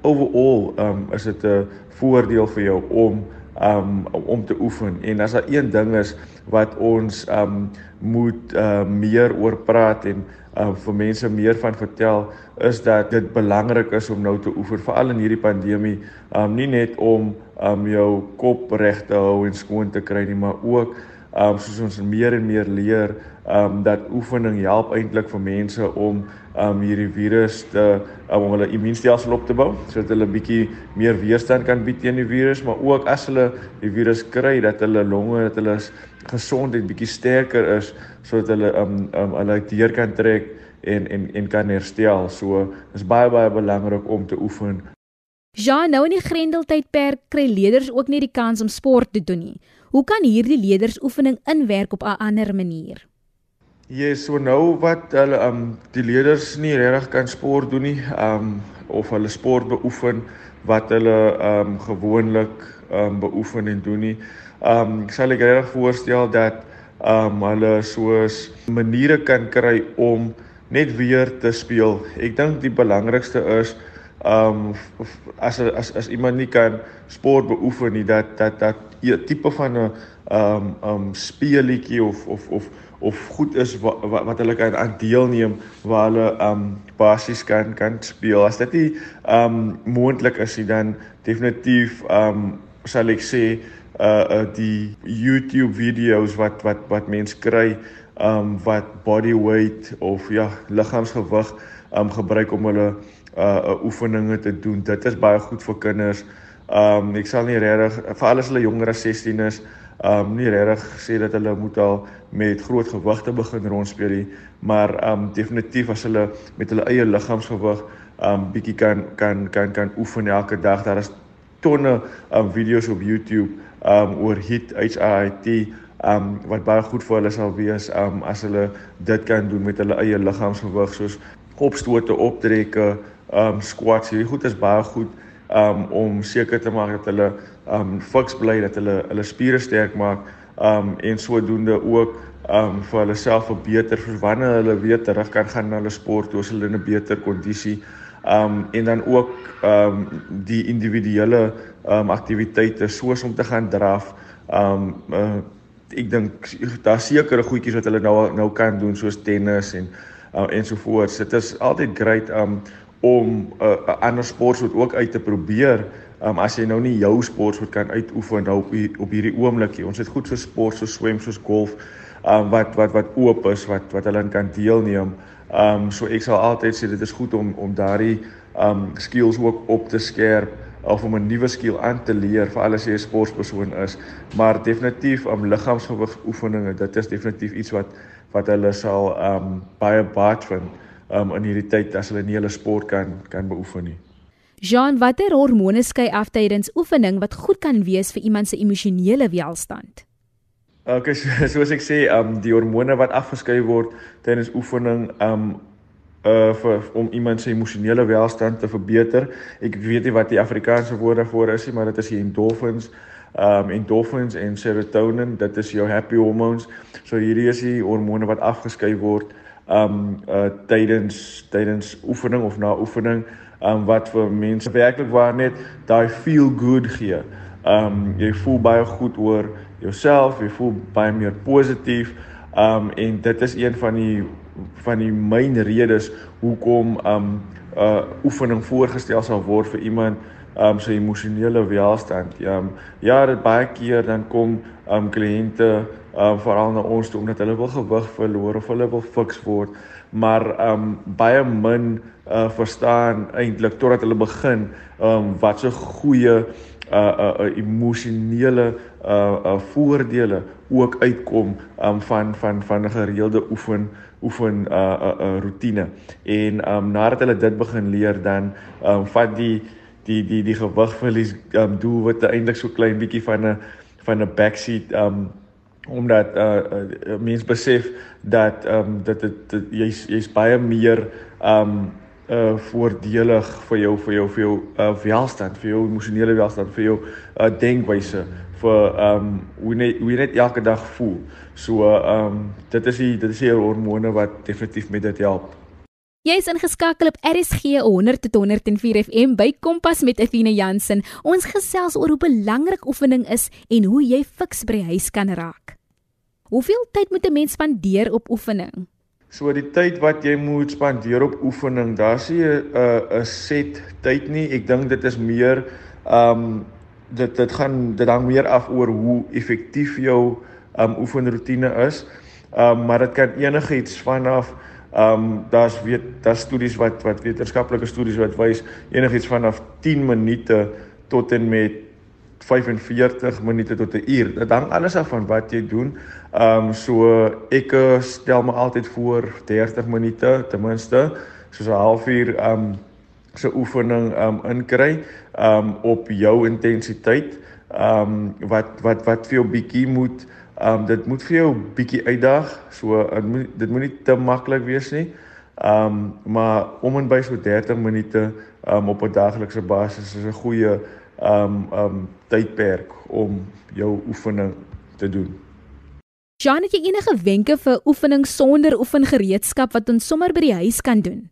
overall 0.03 0.75
um 0.79 1.07
is 1.13 1.25
dit 1.25 1.45
'n 1.45 1.67
voordeel 2.01 2.47
vir 2.47 2.63
jou 2.63 2.83
om 2.91 3.25
um 3.63 4.07
om 4.13 4.45
te 4.45 4.57
oefen. 4.61 4.99
En 5.03 5.21
as 5.21 5.33
daar 5.33 5.49
een 5.49 5.71
ding 5.71 5.95
is 5.97 6.17
wat 6.45 6.77
ons 6.77 7.27
um 7.29 7.71
moet 7.99 8.53
uh 8.53 8.85
meer 8.85 9.35
oor 9.37 9.57
praat 9.57 10.05
en 10.05 10.25
uh 10.57 10.73
vir 10.85 10.95
mense 10.97 11.29
meer 11.29 11.59
van 11.61 11.75
vertel 11.77 12.31
is 12.69 12.81
dat 12.85 13.11
dit 13.13 13.27
belangrik 13.33 13.93
is 13.99 14.09
om 14.11 14.23
nou 14.25 14.39
te 14.41 14.53
oefen 14.57 14.81
veral 14.81 15.13
in 15.13 15.21
hierdie 15.21 15.43
pandemie 15.43 15.99
um 16.41 16.57
nie 16.57 16.69
net 16.73 16.97
om 16.97 17.35
um 17.71 17.85
jou 17.91 18.09
kop 18.41 18.73
reg 18.81 19.05
te 19.09 19.19
hou 19.21 19.45
en 19.47 19.55
skoon 19.55 19.93
te 19.93 20.01
kry 20.01 20.25
nie, 20.25 20.39
maar 20.39 20.57
ook 20.63 20.97
um 21.37 21.59
soos 21.61 21.83
ons 21.85 22.01
meer 22.01 22.39
en 22.39 22.47
meer 22.49 22.69
leer 22.69 23.13
um 23.45 23.83
dat 23.85 24.09
oefening 24.11 24.63
help 24.65 24.95
eintlik 24.97 25.29
vir 25.29 25.45
mense 25.45 25.93
om 25.93 26.25
um 26.57 26.81
hierdie 26.81 27.11
virus 27.13 27.61
te 27.73 27.85
um, 28.31 28.47
om 28.47 28.57
hulle 28.57 28.71
immuunstelsel 28.73 29.37
op 29.37 29.45
te 29.47 29.55
bou 29.57 29.75
sodat 29.91 30.15
hulle 30.15 30.29
bietjie 30.39 30.63
meer 30.97 31.19
weerstand 31.21 31.69
kan 31.69 31.85
bied 31.85 32.01
teen 32.01 32.17
die 32.17 32.29
virus, 32.29 32.65
maar 32.65 32.81
ook 32.81 33.09
as 33.13 33.29
hulle 33.29 33.51
die 33.83 33.93
virus 33.93 34.25
kry 34.33 34.57
dat 34.65 34.81
hulle 34.85 35.05
longe, 35.05 35.45
dat 35.51 35.61
hulle 35.61 35.77
gesondheid 36.31 36.87
bietjie 36.87 37.07
sterker 37.07 37.77
is 37.77 37.95
sodat 38.23 38.49
hulle 38.55 38.73
um 38.83 39.09
um 39.15 39.39
hulle 39.39 39.61
deur 39.71 39.93
kan 39.93 40.15
trek 40.15 40.53
en 40.83 41.07
en 41.07 41.31
en 41.35 41.49
kan 41.49 41.69
herstel. 41.69 42.29
So 42.29 42.75
is 42.95 43.07
baie 43.07 43.31
baie 43.31 43.51
belangrik 43.51 44.09
om 44.09 44.27
te 44.27 44.37
oefen 44.39 44.83
Ja, 45.57 45.87
nou 45.89 46.03
in 46.05 46.13
die 46.13 46.21
Grendeltydperk 46.21 47.31
kry 47.33 47.47
leerders 47.49 47.87
ook 47.89 48.11
nie 48.13 48.19
die 48.21 48.29
kans 48.29 48.61
om 48.61 48.69
sport 48.69 49.15
te 49.17 49.23
doen 49.25 49.39
nie. 49.41 49.55
Hoe 49.89 50.03
kan 50.05 50.27
hierdie 50.27 50.59
leerders 50.61 50.99
oefening 51.01 51.39
inwerk 51.49 51.95
op 51.97 52.03
'n 52.05 52.21
ander 52.21 52.53
manier? 52.55 53.07
Ja, 53.89 54.09
yes, 54.09 54.25
so 54.27 54.39
nou 54.39 54.77
wat 54.83 55.13
hulle 55.13 55.39
um 55.47 55.79
die 55.93 56.03
leerders 56.03 56.57
nie 56.59 56.77
regtig 56.77 57.09
kan 57.09 57.29
sport 57.29 57.71
doen 57.71 57.83
nie, 57.83 58.03
um 58.19 58.61
of 58.89 59.11
hulle 59.11 59.29
sport 59.29 59.69
beoefen 59.69 60.23
wat 60.67 60.91
hulle 60.91 61.39
um 61.41 61.79
gewoonlik 61.81 62.67
um 62.91 63.21
beoefen 63.21 63.69
en 63.69 63.81
doen 63.81 64.01
nie. 64.01 64.17
Um 64.67 65.05
sal 65.15 65.31
ek 65.31 65.45
regtig 65.45 65.69
voorstel 65.77 66.27
dat 66.35 66.65
um 67.07 67.43
hulle 67.47 67.77
soos 67.87 68.49
maniere 68.67 69.21
kan 69.23 69.47
kry 69.55 69.79
om 70.01 70.33
net 70.75 70.91
weer 70.99 71.31
te 71.43 71.53
speel. 71.55 72.01
Ek 72.19 72.35
dink 72.39 72.59
die 72.65 72.73
belangrikste 72.73 73.45
is 73.61 73.77
um 74.27 74.73
as 75.39 75.61
as 75.61 75.93
as 75.95 76.09
iemand 76.11 76.41
nie 76.41 76.49
kan 76.51 76.81
sport 77.13 77.47
beoefen 77.47 77.95
nie 77.95 78.03
dat 78.09 78.35
dat 78.41 78.59
dat 78.59 78.77
'n 79.05 79.23
tipe 79.29 79.51
van 79.55 79.79
'n 79.79 79.91
um 80.35 80.75
um 80.83 81.05
speelietjie 81.15 82.03
of 82.03 82.27
of 82.27 82.49
of 82.51 82.65
of 82.99 83.17
goed 83.37 83.55
is 83.55 83.79
wat 83.79 84.03
wat 84.03 84.39
hulle 84.39 84.57
kan 84.59 84.75
aan 84.75 84.97
deelneem 84.99 85.61
waar 85.85 86.11
hulle 86.11 86.29
um 86.43 86.81
basies 86.99 87.45
kan 87.45 87.75
kan 87.75 88.03
speel. 88.03 88.43
As 88.43 88.59
dit 88.59 88.73
nie 88.73 88.91
um 89.31 89.79
moontlik 89.85 90.39
is 90.43 90.57
nie 90.57 90.67
dan 90.67 90.97
definitief 91.23 92.03
um 92.11 92.59
sal 92.85 93.09
ek 93.11 93.23
sê 93.23 93.61
uh, 94.01 94.25
uh 94.31 94.47
die 94.55 94.97
YouTube 95.03 95.75
video's 95.75 96.37
wat 96.37 96.63
wat 96.63 96.83
wat 96.89 97.09
mense 97.09 97.37
kry 97.39 97.77
um 98.21 98.57
wat 98.65 99.05
body 99.05 99.35
weight 99.35 99.95
of 100.01 100.31
ja 100.31 100.51
liggaamsgewig 100.69 101.53
um 101.97 102.11
gebruik 102.11 102.53
om 102.53 102.65
hulle 102.65 102.89
uh, 103.37 103.43
uh 103.45 103.85
oefeninge 103.85 104.39
te 104.39 104.53
doen. 104.61 104.83
Dit 104.83 105.05
is 105.05 105.17
baie 105.17 105.39
goed 105.39 105.63
vir 105.63 105.79
kinders. 105.81 106.25
Um 106.69 107.15
ek 107.17 107.29
sal 107.31 107.47
nie 107.47 107.59
regtig 107.63 108.01
vir 108.19 108.29
alles 108.29 108.49
hulle 108.51 108.65
jonger 108.65 108.91
as 108.91 109.05
16 109.07 109.45
is, 109.47 109.61
um 110.05 110.33
nie 110.37 110.49
regtig 110.51 110.87
sê 111.05 111.19
dat 111.23 111.37
hulle 111.37 111.55
moet 111.57 111.79
al 111.79 112.01
met 112.33 112.63
groot 112.63 112.89
gewigte 112.89 113.33
begin 113.33 113.69
rondspeel 113.71 114.17
nie, 114.17 114.27
maar 114.61 114.97
um 115.13 115.31
definitief 115.37 115.93
as 115.95 116.03
hulle 116.09 116.31
met 116.57 116.73
hulle 116.73 116.89
eie 116.91 117.05
liggaamsgewig 117.05 117.85
um 118.25 118.51
bietjie 118.53 118.75
kan 118.75 119.05
kan 119.21 119.47
kan 119.53 119.73
kan 119.73 119.95
oefen 119.97 120.29
elke 120.29 120.57
dag. 120.57 120.83
Daar 120.85 121.05
is 121.05 121.13
tonne 121.61 122.01
um 122.35 122.53
video's 122.53 122.89
op 122.89 123.01
YouTube 123.05 123.53
um 123.87 124.17
oor 124.27 124.37
HIIT, 124.37 124.75
HIIT 124.77 125.49
um 126.05 126.33
wat 126.51 126.65
baie 126.67 126.83
goed 126.91 127.05
vir 127.07 127.17
hulle 127.21 127.33
sal 127.33 127.53
wees 127.57 127.89
um 127.95 128.23
as 128.29 128.43
hulle 128.47 128.69
dit 129.09 129.27
kan 129.29 129.49
doen 129.49 129.63
met 129.65 129.79
hulle 129.83 129.97
eie 130.03 130.19
liggaamsgewig 130.19 130.95
soos 130.95 131.19
opstote, 131.57 132.13
optrekke, 132.13 132.97
um 133.33 133.63
squats. 133.65 134.11
Hierdie 134.13 134.29
goed 134.29 134.45
is 134.45 134.57
baie 134.59 134.83
goed 134.93 135.13
um 135.49 135.87
om 135.95 136.23
seker 136.23 136.61
te 136.61 136.71
maak 136.75 136.99
dat 136.99 137.11
hulle 137.13 137.31
um 137.79 138.01
fiks 138.01 138.37
bly, 138.39 138.61
dat 138.65 138.77
hulle 138.81 139.03
hulle 139.09 139.25
spiere 139.25 139.61
sterk 139.63 139.95
maak 139.97 140.27
um 140.57 140.97
en 141.01 141.19
sodoende 141.19 141.79
ook 141.81 142.19
um 142.49 142.83
vir 142.91 143.01
hulle 143.05 143.17
self 143.19 143.49
verbeter 143.51 143.99
vir 143.99 144.19
wanneer 144.23 144.59
hulle 144.61 144.77
weer 144.83 145.03
terug 145.03 145.31
kan 145.35 145.49
gaan 145.49 145.71
na 145.71 145.81
hulle 145.81 145.95
sport, 145.95 146.31
toe 146.31 146.45
hulle 146.51 146.67
in 146.67 146.77
'n 146.77 146.85
beter 146.85 147.17
kondisie 147.17 147.81
um 148.27 148.67
en 148.71 148.85
dan 148.85 149.05
ook 149.05 149.31
um 149.63 150.07
die 150.45 150.65
individuele 150.67 151.53
um 151.89 152.11
aktiwiteite 152.11 152.89
soos 152.89 153.23
om 153.23 153.35
te 153.35 153.45
gaan 153.45 153.69
draf 153.71 154.15
um 154.51 154.95
uh, 155.13 155.39
ek 155.95 156.11
dink 156.11 156.51
daar 156.83 157.01
sekerre 157.01 157.43
goedjies 157.47 157.79
wat 157.79 157.87
hulle 157.87 158.01
nou 158.03 158.17
nou 158.35 158.51
kan 158.53 158.79
doen 158.79 158.97
soos 158.99 159.19
tennis 159.23 159.73
en 159.79 159.87
uh, 160.35 160.47
ensovoorts. 160.51 161.21
Dit 161.23 161.33
is 161.33 161.55
altyd 161.59 161.95
great 161.99 162.31
um 162.31 162.61
om 163.01 163.47
'n 163.61 163.63
uh, 163.63 163.95
ander 164.01 164.25
sportsoort 164.25 164.75
ook 164.75 164.95
uit 164.95 165.11
te 165.11 165.21
probeer. 165.21 165.87
Um 166.23 166.39
as 166.39 166.57
jy 166.57 166.65
nou 166.67 166.81
nie 166.81 166.99
jou 166.99 167.23
sportsoort 167.23 167.71
kan 167.71 167.91
uitoefen 167.91 168.45
nou 168.45 168.59
op 168.59 168.73
op 168.99 169.11
hierdie 169.11 169.37
oomblikie. 169.37 169.87
Ons 169.87 169.99
het 169.99 170.09
goed 170.09 170.29
so 170.29 170.37
sport 170.37 170.77
so 170.77 170.87
swem 170.87 171.21
soos 171.21 171.39
golf 171.39 171.77
um 172.25 172.51
wat 172.51 172.75
wat 172.75 172.93
wat 172.93 173.07
oop 173.15 173.47
is 173.47 173.67
wat 173.67 173.83
wat 173.93 174.05
hulle 174.05 174.29
kan 174.29 174.51
deelneem. 174.55 175.15
Um 175.53 175.91
so 175.91 176.07
ek 176.07 176.23
sal 176.23 176.41
altyd 176.41 176.75
sê 176.75 176.89
dit 176.91 177.01
is 177.01 177.13
goed 177.13 177.35
om 177.35 177.55
om 177.57 177.75
daardie 177.75 178.21
um 178.59 178.93
skills 178.99 179.39
ook 179.39 179.69
op 179.71 179.89
te 179.89 179.99
skerp 179.99 180.53
of 180.87 181.05
om 181.05 181.15
'n 181.17 181.27
nuwe 181.27 181.49
skill 181.49 181.79
aan 181.79 182.05
te 182.05 182.15
leer 182.15 182.47
vir 182.51 182.63
alles 182.63 182.85
jy 182.87 182.93
'n 182.93 182.99
sportpersoon 182.99 183.73
is. 183.85 183.99
Maar 184.37 184.63
definitief 184.63 185.27
om 185.27 185.43
um, 185.43 185.49
liggaamsgewig 185.49 186.19
oefeninge, 186.27 186.75
dit 186.75 186.97
is 186.97 187.09
definitief 187.09 187.53
iets 187.53 187.71
wat 187.71 187.87
wat 188.33 188.47
hulle 188.47 188.73
sal 188.73 189.17
um 189.35 189.63
baie 189.79 190.03
baat 190.03 190.45
vind 190.45 190.63
um, 191.11 191.35
in 191.35 191.43
hierdie 191.43 191.69
tyd 191.69 191.95
as 191.95 192.09
hulle 192.09 192.23
nie 192.23 192.35
hulle 192.35 192.49
sport 192.49 192.87
kan 192.87 193.21
kan 193.29 193.49
beoefen 193.49 193.85
nie. 193.85 193.99
Jean, 194.61 194.99
watter 194.99 195.35
hormone 195.37 195.83
skei 195.83 196.09
af 196.09 196.31
tydens 196.33 196.71
oefening 196.75 197.21
wat 197.21 197.35
goed 197.35 197.59
kan 197.61 197.83
wees 197.85 198.13
vir 198.13 198.23
iemand 198.23 198.49
se 198.49 198.57
emosionele 198.57 199.29
welstand? 199.29 200.06
Okay, 200.89 201.15
so, 201.15 201.27
soos 201.51 201.73
ek 201.75 201.81
sê, 201.83 201.97
um 202.15 202.37
die 202.39 202.53
hormone 202.55 202.95
wat 202.95 203.11
afgeskei 203.11 203.57
word 203.67 203.91
tydens 204.23 204.53
oefening 204.55 205.09
um 205.25 205.57
uh 206.27 206.53
vir 206.61 206.85
om 206.99 207.09
iemand 207.15 207.43
se 207.43 207.51
emosionele 207.51 208.05
welstand 208.07 208.61
te 208.63 208.71
verbeter. 208.71 209.27
Ek 209.59 209.75
weet 209.83 210.07
nie 210.07 210.13
wat 210.15 210.31
die 210.31 210.39
Afrikaanse 210.39 210.95
woord 211.01 211.19
daarvoor 211.19 211.57
is 211.57 211.67
nie, 211.67 211.75
maar 211.75 211.91
dit 211.91 211.99
is 212.05 212.13
die 212.13 212.21
endorphins 212.23 212.87
um 213.35 213.73
endorphins 213.75 214.39
en 214.39 214.55
serotonin, 214.57 215.35
dit 215.43 215.59
is 215.59 215.73
jou 215.75 215.89
happy 215.91 216.21
hormones. 216.23 216.69
So 217.03 217.19
hierdie 217.19 217.49
is 217.51 217.65
die 217.67 217.81
hormone 217.83 218.31
wat 218.31 218.45
afgeskei 218.53 218.93
word 219.03 219.35
um 219.67 220.21
uh 220.31 220.53
tydens 220.71 221.19
tydens 221.51 221.97
oefening 222.07 222.47
of 222.47 222.63
na 222.63 222.77
oefening 222.79 223.27
um 223.59 223.91
wat 223.91 224.15
vir 224.15 224.31
mense 224.31 224.71
werklik 224.71 225.11
waar 225.11 225.35
net 225.35 225.59
daai 225.91 226.07
feel 226.07 226.55
good 226.63 226.87
gee. 226.95 227.25
Um 227.67 228.13
jy 228.23 228.31
voel 228.45 228.63
baie 228.63 228.87
goed 228.87 229.19
oor 229.19 229.51
jouself, 229.81 230.41
jy 230.41 230.49
voel 230.57 230.75
baie 230.95 231.13
meer 231.13 231.35
positief. 231.45 232.15
Um 232.57 232.91
en 232.97 233.21
dit 233.21 233.43
is 233.45 233.55
een 233.59 233.77
van 233.77 233.99
die 233.99 234.25
van 234.87 235.03
die 235.03 235.13
myn 235.13 235.59
redes 235.67 236.11
hoekom 236.41 236.97
um 237.05 237.29
uh 237.77 238.07
oefening 238.25 238.65
voorgestel 238.65 239.23
sal 239.23 239.43
word 239.45 239.69
vir 239.75 239.85
iemand 239.91 240.23
um 240.57 240.81
sy 240.81 240.97
emosionele 240.97 241.67
welstand. 241.69 242.39
Um, 242.41 242.71
ja, 243.05 243.27
dit 243.29 243.43
baie 243.45 243.69
keer 243.77 244.07
dan 244.07 244.25
kom 244.33 244.63
um 244.89 245.11
kliënte 245.13 245.69
um 246.17 246.41
veral 246.41 246.73
na 246.73 246.81
ons 246.81 247.11
toe 247.13 247.21
omdat 247.21 247.43
hulle 247.45 247.59
wil 247.59 247.69
gewig 247.69 248.09
verloor 248.17 248.57
of 248.63 248.73
hulle 248.73 248.89
wil 248.91 249.05
fiks 249.05 249.43
word. 249.45 249.77
maar 250.11 250.71
um 250.71 250.99
baie 251.19 251.43
min 251.45 251.99
uh 252.31 252.49
verstaan 252.51 253.27
eintlik 253.35 253.75
totdat 253.79 254.01
hulle 254.01 254.15
begin 254.15 254.69
um 255.03 255.35
wat 255.43 255.61
so 255.61 255.71
goeie 255.71 256.39
uh 256.39 256.45
uh, 256.93 257.35
uh 257.41 257.59
emosionele 257.59 258.75
uh 259.07 259.39
uh 259.45 259.59
voordele 259.73 260.43
ook 260.69 260.97
uitkom 260.99 261.57
um 261.83 262.01
van 262.01 262.35
van 262.35 262.63
van 262.63 262.85
'n 262.85 262.91
gereelde 262.91 263.51
oefen 263.51 263.91
oefen 264.23 264.67
uh 264.71 264.97
uh, 265.01 265.13
uh 265.21 265.41
rotine. 265.43 265.87
En 266.23 266.73
um 266.75 266.91
nadat 266.91 267.19
hulle 267.19 267.37
dit 267.37 267.57
begin 267.59 267.89
leer 267.89 268.23
dan 268.23 268.53
um 268.85 269.07
vat 269.07 269.37
die 269.37 269.63
die 270.05 270.25
die 270.27 270.43
die 270.43 270.55
gewigverlies 270.55 271.35
um 271.53 271.79
doel 271.79 272.03
wat 272.03 272.23
eintlik 272.23 272.57
so 272.57 272.69
klein 272.69 272.99
bietjie 272.99 273.23
van 273.23 273.47
'n 273.47 273.59
van 274.07 274.23
'n 274.23 274.35
backseat 274.35 274.93
um 274.93 275.31
omdat 275.89 276.35
uh, 276.35 276.57
uh 276.57 277.19
mense 277.21 277.45
besef 277.45 277.87
dat 278.21 278.67
um 278.67 279.03
dit 279.05 279.21
dit 279.21 279.63
jy's 279.71 280.07
jy's 280.11 280.33
baie 280.33 280.59
meer 280.59 281.07
um 281.43 281.93
uh 282.27 282.57
voordelig 282.73 283.47
vir 283.69 283.79
jou 283.79 283.93
vir 283.99 284.15
jou 284.15 284.29
vir 284.29 284.43
jou 284.43 284.55
uh 284.83 284.95
welstand, 285.05 285.59
vir 285.63 285.71
jou 285.71 285.85
emosionele 285.87 286.35
welstand, 286.35 286.73
vir 286.75 286.85
jou 286.85 286.97
uh 287.05 287.51
denkwyse, 287.61 288.25
vir 288.61 288.99
um 289.11 289.29
hoe 289.63 289.75
net 289.75 290.01
hoe 290.01 290.17
net 290.17 290.35
elke 290.37 290.61
dag 290.61 290.83
voel. 290.97 291.21
So 291.55 291.85
um 291.85 292.55
dit 292.71 292.87
is 292.87 292.99
die 293.03 293.17
dit 293.17 293.31
is 293.31 293.45
die 293.45 293.53
hormone 293.53 294.13
wat 294.13 294.45
definitief 294.47 294.91
met 294.91 295.03
dit 295.03 295.19
help. 295.19 295.55
Jy 296.27 296.41
is 296.41 296.49
ingeskakel 296.51 297.07
op 297.13 297.21
RSG 297.23 297.79
100 297.85 298.25
tot 298.27 298.41
104 298.41 298.97
FM 299.05 299.37
by 299.39 299.53
Kompas 299.63 300.01
met 300.03 300.19
Athena 300.19 300.51
Jansen. 300.51 301.05
Ons 301.23 301.47
gesels 301.47 301.95
oor 301.95 302.17
hoe 302.17 302.19
belangrik 302.25 302.83
oefening 302.91 303.23
is 303.31 303.47
en 303.71 303.87
hoe 303.87 304.03
jy 304.03 304.25
fiks 304.25 304.65
by 304.67 304.81
huis 304.89 305.07
kan 305.15 305.31
raak. 305.31 305.77
Hoeveel 306.51 306.83
tyd 306.91 307.11
moet 307.11 307.27
'n 307.27 307.33
mens 307.33 307.53
spandeer 307.53 308.11
op 308.13 308.31
oefening? 308.31 308.89
So 309.31 309.53
die 309.53 309.71
tyd 309.71 309.99
wat 309.99 310.25
jy 310.25 310.37
moet 310.37 310.71
spandeer 310.71 311.23
op 311.23 311.43
oefening, 311.43 311.97
daar's 311.97 312.29
nie 312.31 312.43
'n 312.43 312.75
'n 313.21 313.25
set 313.25 313.83
tyd 314.03 314.29
nie. 314.29 314.51
Ek 314.51 314.67
dink 314.67 314.89
dit 314.89 315.05
is 315.05 315.17
meer 315.17 315.65
ehm 316.05 316.43
um, 316.43 316.67
dit 317.09 317.37
dit 317.37 317.53
gaan 317.53 317.95
dit 317.97 318.09
hang 318.09 318.27
meer 318.27 318.47
af 318.47 318.69
oor 318.69 318.89
hoe 318.89 319.25
effektief 319.33 319.97
jou 319.99 320.37
um, 320.79 320.97
oefenroetine 320.99 321.75
is. 321.87 322.07
Um, 322.59 322.87
maar 322.87 322.99
dit 322.99 323.13
kan 323.13 323.31
enigiets 323.39 324.01
vanaf 324.01 324.55
um, 324.97 325.45
daar's 325.51 325.83
weet 325.83 326.03
daar's 326.21 326.41
studies 326.41 326.77
wat 326.77 327.03
wat 327.03 327.23
wetenskaplike 327.23 327.87
studies 327.87 328.17
wat 328.17 328.37
wys 328.37 328.63
enigiets 328.91 329.27
vanaf 329.27 329.63
10 329.81 330.07
minute 330.07 330.69
tot 331.09 331.33
en 331.33 331.49
met 331.49 331.85
45 332.47 333.43
minute 333.43 333.75
tot 333.75 333.95
'n 333.95 334.03
uur. 334.07 334.35
Dit 334.35 334.51
hang 334.51 334.71
alles 334.71 334.97
af 334.97 335.09
van 335.09 335.27
wat 335.27 335.51
jy 335.51 335.67
doen. 335.67 335.97
Um, 336.35 336.73
so 336.73 337.25
ek 337.51 337.73
eh, 337.73 338.01
stel 338.01 338.43
my 338.43 338.53
altyd 338.53 338.89
voor 338.89 339.33
30 339.45 339.87
minute 339.87 340.45
ten 340.49 340.61
minste, 340.61 341.13
soos 341.51 341.67
'n 341.67 341.71
halfuur 341.71 342.51
um, 342.51 342.75
se 343.39 343.51
oefening 343.55 344.13
um, 344.19 344.41
inkry 344.51 345.03
um, 345.39 345.77
op 345.83 346.11
jou 346.11 346.47
intensiteit. 346.49 347.39
Um, 347.71 348.35
wat 348.41 348.81
wat 348.83 349.05
wat 349.05 349.27
vir 349.27 349.41
jou 349.41 349.47
bietjie 349.51 349.87
moet 349.91 350.27
um, 350.63 350.87
dit 350.87 351.07
moet 351.07 351.23
vir 351.29 351.37
jou 351.37 351.55
bietjie 351.77 352.03
uitdag. 352.07 352.53
So 352.71 353.03
dit 353.13 353.25
moet 353.25 353.59
dit 353.59 353.71
moet 353.71 353.87
nie 353.87 353.95
te 354.05 354.17
maklik 354.17 354.65
wees 354.65 354.91
nie. 354.95 355.09
Um, 355.57 356.15
maar 356.25 356.69
om 356.85 356.97
en 357.01 357.09
by 357.09 357.23
so 357.25 357.41
30 357.41 357.77
minute 357.81 358.31
um, 358.69 358.89
op 358.89 359.03
'n 359.03 359.13
daaglikse 359.13 359.63
basis 359.63 360.15
is 360.15 360.25
'n 360.25 360.33
goeie 360.33 360.79
um 361.23 361.69
um 361.73 362.09
tydperk 362.29 362.93
om 363.09 363.47
jou 363.75 364.01
oefening 364.09 364.55
te 364.97 365.09
doen. 365.09 365.41
Jan, 366.37 366.63
het 366.63 366.73
jy 366.73 366.83
enige 366.85 367.17
wenke 367.25 367.57
vir 367.57 367.81
oefening 367.85 368.27
sonder 368.27 368.79
oefengereedskap 368.79 369.73
wat 369.73 369.89
ons 369.89 370.07
sommer 370.07 370.33
by 370.37 370.41
die 370.41 370.55
huis 370.55 370.81
kan 370.81 371.01
doen? 371.01 371.31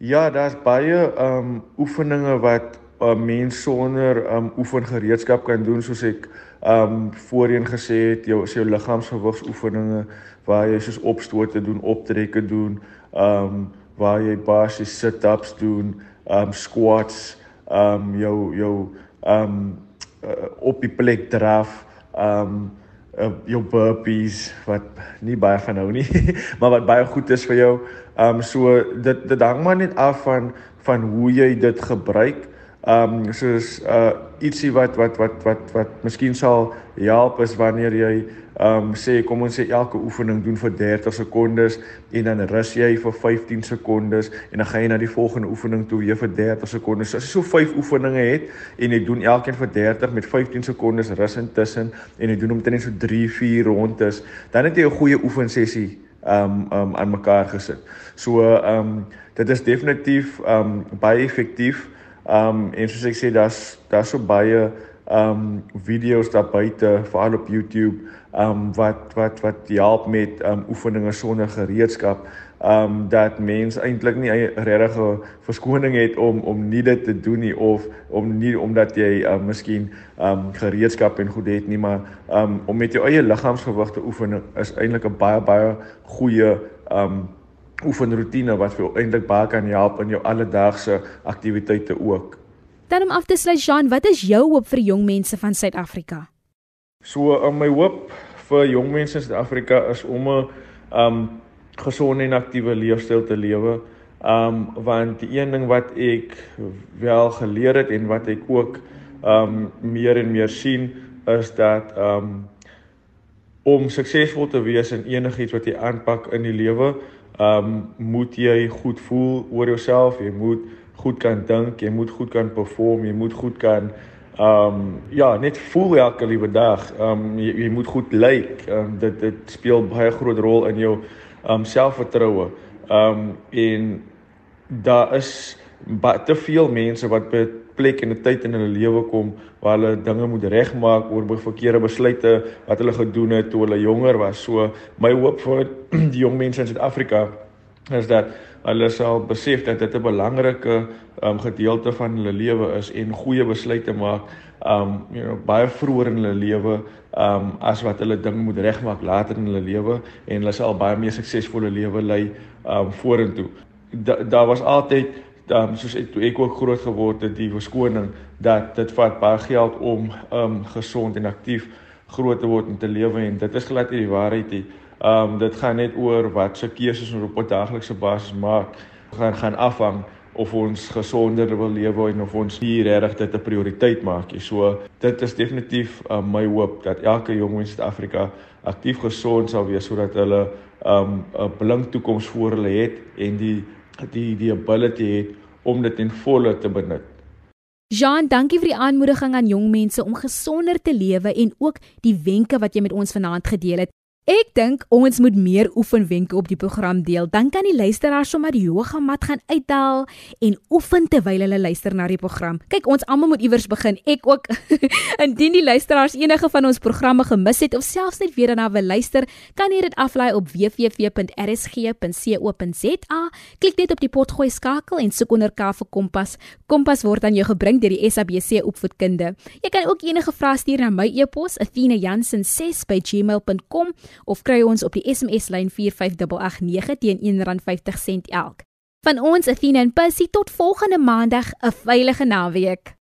Ja, 0.00 0.30
daar's 0.32 0.54
baie 0.64 1.12
um 1.20 1.58
oefeninge 1.76 2.38
wat 2.40 2.78
'n 3.00 3.04
uh, 3.04 3.14
mens 3.14 3.62
sonder 3.62 4.32
um 4.32 4.52
oefengereedskap 4.56 5.44
kan 5.44 5.62
doen 5.62 5.82
soos 5.82 6.02
ek 6.02 6.28
um 6.64 7.12
voorheen 7.12 7.66
gesê 7.68 7.98
het, 8.08 8.24
jou 8.24 8.46
jou 8.46 8.64
liggaamsgewigsoefeninge 8.64 10.06
waar 10.44 10.68
jy 10.68 10.78
soos 10.80 11.00
opstote 11.00 11.60
doen, 11.60 11.80
optrekke 11.80 12.40
doen, 12.46 12.80
um 13.12 13.68
waar 13.96 14.22
jy 14.22 14.38
basies 14.38 14.98
sit-ups 14.98 15.52
doen, 15.60 16.00
um 16.24 16.52
squats, 16.52 17.36
um 17.68 18.16
jou 18.16 18.56
jou 18.56 18.88
um 19.20 19.76
uh, 20.24 20.48
op 20.60 20.80
die 20.80 20.94
plek 20.96 21.28
draf 21.30 21.84
um 22.16 22.70
uh, 23.18 23.30
jou 23.50 23.62
burpees 23.62 24.50
wat 24.68 24.86
nie 25.24 25.38
baie 25.38 25.58
van 25.62 25.80
nou 25.80 25.88
nie 25.94 26.06
maar 26.60 26.76
wat 26.78 26.86
baie 26.88 27.06
goed 27.08 27.30
is 27.30 27.46
vir 27.48 27.60
jou. 27.62 27.72
Um 28.20 28.42
so 28.44 28.76
dit 29.02 29.26
dit 29.30 29.42
hang 29.42 29.64
maar 29.64 29.78
net 29.80 29.96
af 29.96 30.24
van 30.26 30.52
van 30.86 31.04
hoe 31.12 31.32
jy 31.32 31.54
dit 31.60 31.82
gebruik 31.84 32.46
um 32.86 33.32
soos 33.32 33.80
uh 33.84 34.12
ietsie 34.40 34.70
wat 34.72 34.96
wat 34.96 35.18
wat 35.20 35.42
wat 35.44 35.72
wat 35.74 36.04
miskien 36.04 36.34
sal 36.34 36.70
help 36.96 37.40
is 37.44 37.52
wanneer 37.56 37.92
jy 37.92 38.12
um 38.60 38.94
sê 38.96 39.18
kom 39.24 39.42
ons 39.44 39.56
sê 39.56 39.66
elke 39.68 39.98
oefening 40.00 40.40
doen 40.44 40.56
vir 40.56 40.72
30 40.78 41.14
sekondes 41.14 41.76
en 42.16 42.24
dan 42.28 42.42
rus 42.48 42.72
jy 42.76 42.90
vir 43.02 43.14
15 43.22 43.62
sekondes 43.68 44.30
en 44.50 44.62
dan 44.62 44.68
gaan 44.68 44.84
jy 44.84 44.90
na 44.92 44.98
die 45.00 45.10
volgende 45.12 45.48
oefening 45.52 45.86
toe 45.88 46.00
weer 46.02 46.18
vir 46.20 46.32
30 46.40 46.72
sekondes. 46.72 47.14
As 47.16 47.28
jy 47.28 47.34
so 47.34 47.44
5 47.44 47.76
oefeninge 47.80 48.24
het 48.26 48.48
en 48.80 48.96
jy 48.96 49.00
doen 49.04 49.24
elkeen 49.28 49.56
vir 49.60 49.72
30 49.76 50.16
met 50.16 50.28
15 50.28 50.68
sekondes 50.72 51.12
rus 51.20 51.36
intussen 51.40 51.92
en 52.18 52.32
jy 52.32 52.36
doen 52.40 52.56
omtrent 52.56 52.84
so 52.84 52.92
3, 53.04 53.22
4 53.38 53.68
rondes, 53.68 54.22
dan 54.52 54.68
het 54.68 54.76
jy 54.76 54.88
'n 54.88 54.98
goeie 54.98 55.20
oefensessie 55.20 55.98
um 56.24 56.68
um 56.72 56.96
aan 56.96 57.10
mekaar 57.10 57.48
gesit. 57.48 57.80
So 58.14 58.44
um 58.56 59.06
dit 59.34 59.48
is 59.48 59.62
definitief 59.64 60.40
um 60.44 60.84
baie 61.00 61.24
effektief. 61.24 61.88
Um 62.26 62.70
en 62.72 62.88
soos 62.88 63.04
ek 63.04 63.16
sê 63.16 63.30
daar's 63.32 63.78
daar's 63.88 64.10
so 64.10 64.18
baie 64.18 64.70
um 65.10 65.62
video's 65.74 66.30
daar 66.30 66.46
buite 66.52 67.00
veral 67.10 67.34
op 67.34 67.48
YouTube 67.48 67.98
um 68.38 68.74
wat 68.74 69.14
wat 69.14 69.40
wat 69.40 69.68
help 69.68 70.06
met 70.06 70.38
um 70.46 70.64
oefeninge 70.68 71.12
sonder 71.12 71.48
gereedskap 71.48 72.26
um 72.62 73.08
dat 73.08 73.38
mens 73.38 73.78
eintlik 73.78 74.16
nie 74.16 74.30
'n 74.30 75.18
verskoning 75.40 75.94
het 75.94 76.16
om 76.16 76.40
om 76.40 76.68
nie 76.68 76.82
dit 76.82 77.04
te 77.04 77.20
doen 77.20 77.38
nie 77.38 77.56
of 77.56 77.86
om 78.08 78.38
nie 78.38 78.60
omdat 78.60 78.94
jy 78.96 79.24
um 79.24 79.46
miskien 79.46 79.90
um 80.18 80.52
gereedskap 80.52 81.18
en 81.18 81.28
goed 81.28 81.46
het 81.46 81.68
nie 81.68 81.78
maar 81.78 82.00
um 82.28 82.60
om 82.66 82.76
met 82.76 82.92
jou 82.92 83.06
eie 83.06 83.22
liggaamsgewig 83.22 83.90
te 83.90 84.00
oefen 84.00 84.42
is 84.56 84.74
eintlik 84.76 85.04
'n 85.04 85.16
baie 85.18 85.40
baie 85.40 85.76
goeie 86.02 86.56
um 86.92 87.28
oefenroetine 87.86 88.56
wat 88.56 88.74
vir 88.74 88.84
jou 88.84 88.92
eintlik 88.98 89.26
baie 89.26 89.46
kan 89.46 89.66
help 89.66 90.00
in 90.00 90.08
jou 90.08 90.22
alledaagse 90.22 91.00
aktiwiteite 91.24 91.96
ook. 92.00 92.38
Dan 92.88 93.02
om 93.02 93.10
af 93.10 93.24
te 93.24 93.36
sluit 93.36 93.64
Jean, 93.64 93.88
wat 93.88 94.06
is 94.06 94.20
jou 94.26 94.42
hoop 94.50 94.66
vir 94.66 94.78
jong 94.78 95.04
mense 95.04 95.36
van 95.38 95.54
Suid-Afrika? 95.54 96.26
So, 97.04 97.36
um, 97.46 97.58
my 97.58 97.68
hoop 97.68 98.10
vir 98.50 98.66
jong 98.66 98.90
mense 98.92 99.18
in 99.18 99.22
Suid-Afrika 99.22 99.84
is 99.92 100.04
om 100.04 100.28
'n 100.28 100.48
um 100.92 101.40
gesonde 101.78 102.24
en 102.24 102.32
aktiewe 102.32 102.74
leefstyl 102.74 103.24
te 103.24 103.36
lewe. 103.36 103.80
Um 104.24 104.68
want 104.74 105.20
die 105.20 105.38
een 105.38 105.50
ding 105.50 105.66
wat 105.66 105.94
ek 105.96 106.36
wel 106.98 107.30
geleer 107.30 107.76
het 107.76 107.90
en 107.90 108.06
wat 108.06 108.26
ek 108.28 108.42
ook 108.48 108.80
um 109.22 109.70
meer 109.80 110.16
en 110.16 110.32
meer 110.32 110.48
sien 110.48 110.90
is 111.26 111.54
dat 111.54 111.96
um 111.96 112.48
om 113.62 113.88
suksesvol 113.88 114.48
te 114.48 114.62
wees 114.62 114.92
in 114.92 115.04
enigiets 115.04 115.52
wat 115.52 115.64
jy 115.64 115.76
aanpak 115.76 116.26
in 116.32 116.42
die 116.42 116.52
lewe, 116.52 116.94
um 117.40 117.74
moet 117.96 118.36
jy 118.36 118.68
goed 118.68 119.00
voel 119.00 119.46
oor 119.50 119.72
jouself, 119.72 120.20
jy 120.20 120.30
moet 120.30 120.64
goed 121.00 121.18
kan 121.18 121.44
dink, 121.48 121.80
jy 121.80 121.90
moet 121.90 122.10
goed 122.12 122.30
kan 122.30 122.50
perform, 122.52 123.06
jy 123.08 123.14
moet 123.16 123.32
goed 123.32 123.56
kan 123.58 123.88
ehm 124.40 124.74
um, 124.74 125.00
ja, 125.08 125.36
net 125.36 125.58
voel 125.58 125.96
elke 125.96 126.26
liewe 126.26 126.50
dag. 126.50 126.92
Ehm 126.96 127.10
um, 127.10 127.38
jy, 127.38 127.52
jy 127.64 127.68
moet 127.70 127.86
goed 127.86 128.12
lyk. 128.12 128.62
Ehm 128.66 128.78
um, 128.78 128.98
dit 128.98 129.18
dit 129.20 129.52
speel 129.52 129.82
baie 129.90 130.10
groot 130.10 130.38
rol 130.38 130.64
in 130.70 130.78
jou 130.80 130.94
ehm 130.96 131.52
um, 131.60 131.64
selfvertroue. 131.64 132.46
Ehm 132.88 133.18
um, 133.18 133.36
en 133.50 133.90
daar 134.68 135.14
is 135.16 135.58
te 136.24 136.34
veel 136.34 136.68
mense 136.72 137.08
wat 137.08 137.30
plek 137.80 138.04
en 138.04 138.12
'n 138.12 138.22
tyd 138.22 138.44
in 138.44 138.56
hulle 138.58 138.72
lewe 138.76 139.02
kom 139.10 139.32
waar 139.62 139.78
hulle 139.78 139.96
dinge 140.08 140.26
moet 140.28 140.44
regmaak 140.44 141.10
oor 141.10 141.24
verkeerde 141.48 141.80
besluite 141.80 142.32
wat 142.68 142.78
hulle 142.78 142.92
gedoen 142.92 143.36
het 143.38 143.50
toe 143.50 143.64
hulle 143.64 143.80
jonger 143.80 144.18
was. 144.18 144.44
So 144.44 144.70
my 144.98 145.12
hoop 145.12 145.40
vir 145.40 145.66
die 146.14 146.22
jong 146.24 146.36
mense 146.36 146.60
in 146.60 146.70
Suid-Afrika 146.72 147.28
is 147.90 148.06
dat 148.06 148.36
hulle 148.64 148.90
sal 148.92 149.24
besef 149.26 149.64
dat 149.64 149.78
dit 149.78 149.94
'n 149.94 150.02
belangrike 150.02 150.86
um, 151.22 151.38
gedeelte 151.40 151.92
van 151.92 152.16
hulle 152.16 152.32
lewe 152.32 152.76
is 152.76 152.92
en 152.92 153.12
goeie 153.12 153.44
besluite 153.44 153.92
maak 153.92 154.28
um 154.66 155.06
you 155.12 155.24
know 155.24 155.38
baie 155.46 155.66
vroeër 155.66 156.10
in 156.10 156.16
hulle 156.20 156.34
lewe 156.34 156.74
um 157.16 157.56
as 157.60 157.82
wat 157.82 157.98
hulle 157.98 158.16
dinge 158.20 158.42
moet 158.44 158.58
regmaak 158.58 159.02
later 159.02 159.36
in 159.36 159.46
hulle 159.48 159.64
lewe 159.64 160.00
en 160.26 160.42
hulle 160.42 160.52
sal 160.52 160.74
baie 160.74 160.96
meer 160.96 161.12
suksesvolle 161.16 161.70
lewe 161.70 162.02
lei 162.02 162.22
um 162.64 162.92
vorentoe. 162.92 163.48
Daar 163.90 164.28
da 164.28 164.44
was 164.46 164.60
altyd 164.60 165.08
um 165.50 165.76
soos 165.76 165.94
ek 165.94 166.16
ek 166.16 166.38
ook 166.38 166.56
groot 166.56 166.80
geword 166.80 167.22
het 167.22 167.36
die 167.36 167.50
verskoning 167.50 168.10
dat 168.38 168.74
dit 168.76 168.92
vat 168.92 169.20
baie 169.20 169.38
geld 169.38 169.78
om 169.78 170.10
um 170.32 170.64
gesond 170.64 171.16
en 171.16 171.26
aktief 171.26 171.68
groot 172.10 172.40
te 172.40 172.46
word 172.46 172.68
en 172.68 172.78
te 172.78 172.88
lewe 172.88 173.20
en 173.26 173.38
dit 173.38 173.54
is 173.54 173.64
glad 173.64 173.90
nie 173.90 174.04
die 174.04 174.10
waarheid 174.10 174.50
nie. 174.50 174.64
Um, 175.00 175.38
dit 175.40 175.54
gaan 175.56 175.78
net 175.80 175.94
oor 175.96 176.28
wat 176.34 176.58
se 176.58 176.68
keuses 176.68 177.12
ons 177.14 177.24
op 177.30 177.38
'n 177.38 177.48
daaglikse 177.48 177.94
basis 177.94 178.32
maak. 178.32 178.76
gaan 179.16 179.34
gaan 179.34 179.56
afhang 179.56 180.04
of 180.32 180.52
ons 180.54 180.88
gesonder 180.88 181.56
wil 181.58 181.72
lewe 181.72 182.10
en 182.10 182.20
of 182.22 182.34
ons 182.34 182.58
hier 182.58 182.84
regtig 182.84 183.18
dit 183.18 183.34
'n 183.34 183.42
prioriteit 183.42 184.02
maak. 184.02 184.30
So 184.38 184.78
dit 185.00 185.22
is 185.22 185.34
definitief 185.34 186.02
uh, 186.10 186.20
my 186.22 186.46
hoop 186.46 186.82
dat 186.82 187.00
elke 187.00 187.34
jong 187.34 187.54
mens 187.54 187.70
in 187.70 187.76
Suid-Afrika 187.76 188.30
aktief 188.62 188.98
gesond 188.98 189.50
sal 189.50 189.66
wees 189.66 189.84
sodat 189.84 190.14
hulle 190.14 190.48
um, 190.86 191.24
'n 191.34 191.42
um, 191.42 191.50
blink 191.58 191.90
toekoms 191.90 192.26
voor 192.26 192.50
hulle 192.50 192.68
het 192.68 192.98
en 193.16 193.36
die 193.36 193.64
die 194.10 194.36
die 194.36 194.52
ability 194.52 195.16
het 195.16 195.39
om 195.62 195.82
dit 195.82 195.98
in 195.98 196.10
volle 196.10 196.58
te 196.58 196.68
benut. 196.68 197.06
Jean, 197.90 198.28
dankie 198.30 198.60
vir 198.62 198.70
die 198.70 198.82
aanmoediging 198.86 199.34
aan 199.34 199.48
jong 199.50 199.70
mense 199.70 200.04
om 200.04 200.14
gesonder 200.14 200.78
te 200.78 200.92
lewe 200.94 201.32
en 201.34 201.50
ook 201.58 201.80
die 202.06 202.14
wenke 202.14 202.60
wat 202.62 202.76
jy 202.76 202.84
met 202.86 202.94
ons 202.94 203.12
vanaand 203.12 203.50
gedeel 203.50 203.82
het. 203.82 203.90
Ek 204.30 204.52
dink 204.54 204.84
ons 204.94 205.18
moet 205.18 205.34
meer 205.34 205.66
oefenwenke 205.74 206.36
op 206.38 206.46
die 206.46 206.54
program 206.54 207.02
deel. 207.02 207.26
Dan 207.26 207.50
kan 207.50 207.66
die 207.66 207.74
luisteraars 207.74 208.30
sommer 208.30 208.54
die 208.54 208.62
yoga 208.62 209.02
mat 209.02 209.26
gaan 209.26 209.42
uithaal 209.50 210.06
en 210.38 210.54
oefen 210.70 211.10
terwyl 211.10 211.42
hulle 211.42 211.58
luister 211.58 211.90
na 211.98 212.06
die 212.06 212.14
program. 212.20 212.60
Kyk, 212.70 212.86
ons 212.86 213.02
almal 213.10 213.26
moet 213.32 213.42
iewers 213.42 213.66
begin. 213.66 213.98
Ek 214.06 214.22
ook. 214.30 214.46
Indien 215.24 215.58
die 215.58 215.66
luisteraars 215.66 216.14
enige 216.14 216.46
van 216.52 216.62
ons 216.68 216.78
programme 216.78 217.24
gemis 217.26 217.58
het 217.64 217.74
of 217.74 217.82
selfs 217.82 218.20
net 218.22 218.30
weer 218.36 218.48
daarna 218.52 218.68
wil 218.70 218.86
luister, 218.86 219.26
kan 219.58 219.72
jy 219.74 219.80
dit 219.88 219.94
aflaai 219.98 220.30
op 220.38 220.46
www.rsg.co.za. 220.52 223.20
Klik 223.58 223.76
net 223.82 223.90
op 223.96 224.00
die 224.04 224.12
potgooi 224.14 224.50
skakel 224.54 225.02
en 225.02 225.10
soek 225.10 225.34
onder 225.34 225.50
K 225.50 225.74
vir 225.80 225.88
Kompas. 225.90 226.38
Kompas 226.70 227.02
word 227.02 227.26
aan 227.26 227.34
jou 227.34 227.50
gebring 227.50 227.82
deur 227.82 227.90
die 227.96 228.06
SABC 228.06 228.62
Opvoedkunde. 228.62 229.34
Jy 229.58 229.70
kan 229.74 229.90
ook 229.90 230.06
enige 230.06 230.30
vrae 230.30 230.54
stuur 230.62 230.86
na 230.86 230.94
my 230.94 231.10
e-pos 231.18 231.58
athena.jansen6@gmail.com 231.66 233.90
of 234.24 234.42
kry 234.42 234.62
ons 234.62 234.84
op 234.84 234.92
die 234.92 235.14
SMS 235.14 235.48
lyn 235.48 235.70
45889 235.70 236.98
teen 236.98 237.18
R1.50 237.20 238.30
elk. 238.30 238.62
Van 239.06 239.20
ons 239.20 239.48
Athena 239.48 239.80
en 239.80 239.92
Pussy 239.92 240.26
tot 240.30 240.50
volgende 240.50 240.98
maandag 240.98 241.52
'n 241.60 241.72
veilige 241.72 242.24
naweek. 242.24 242.99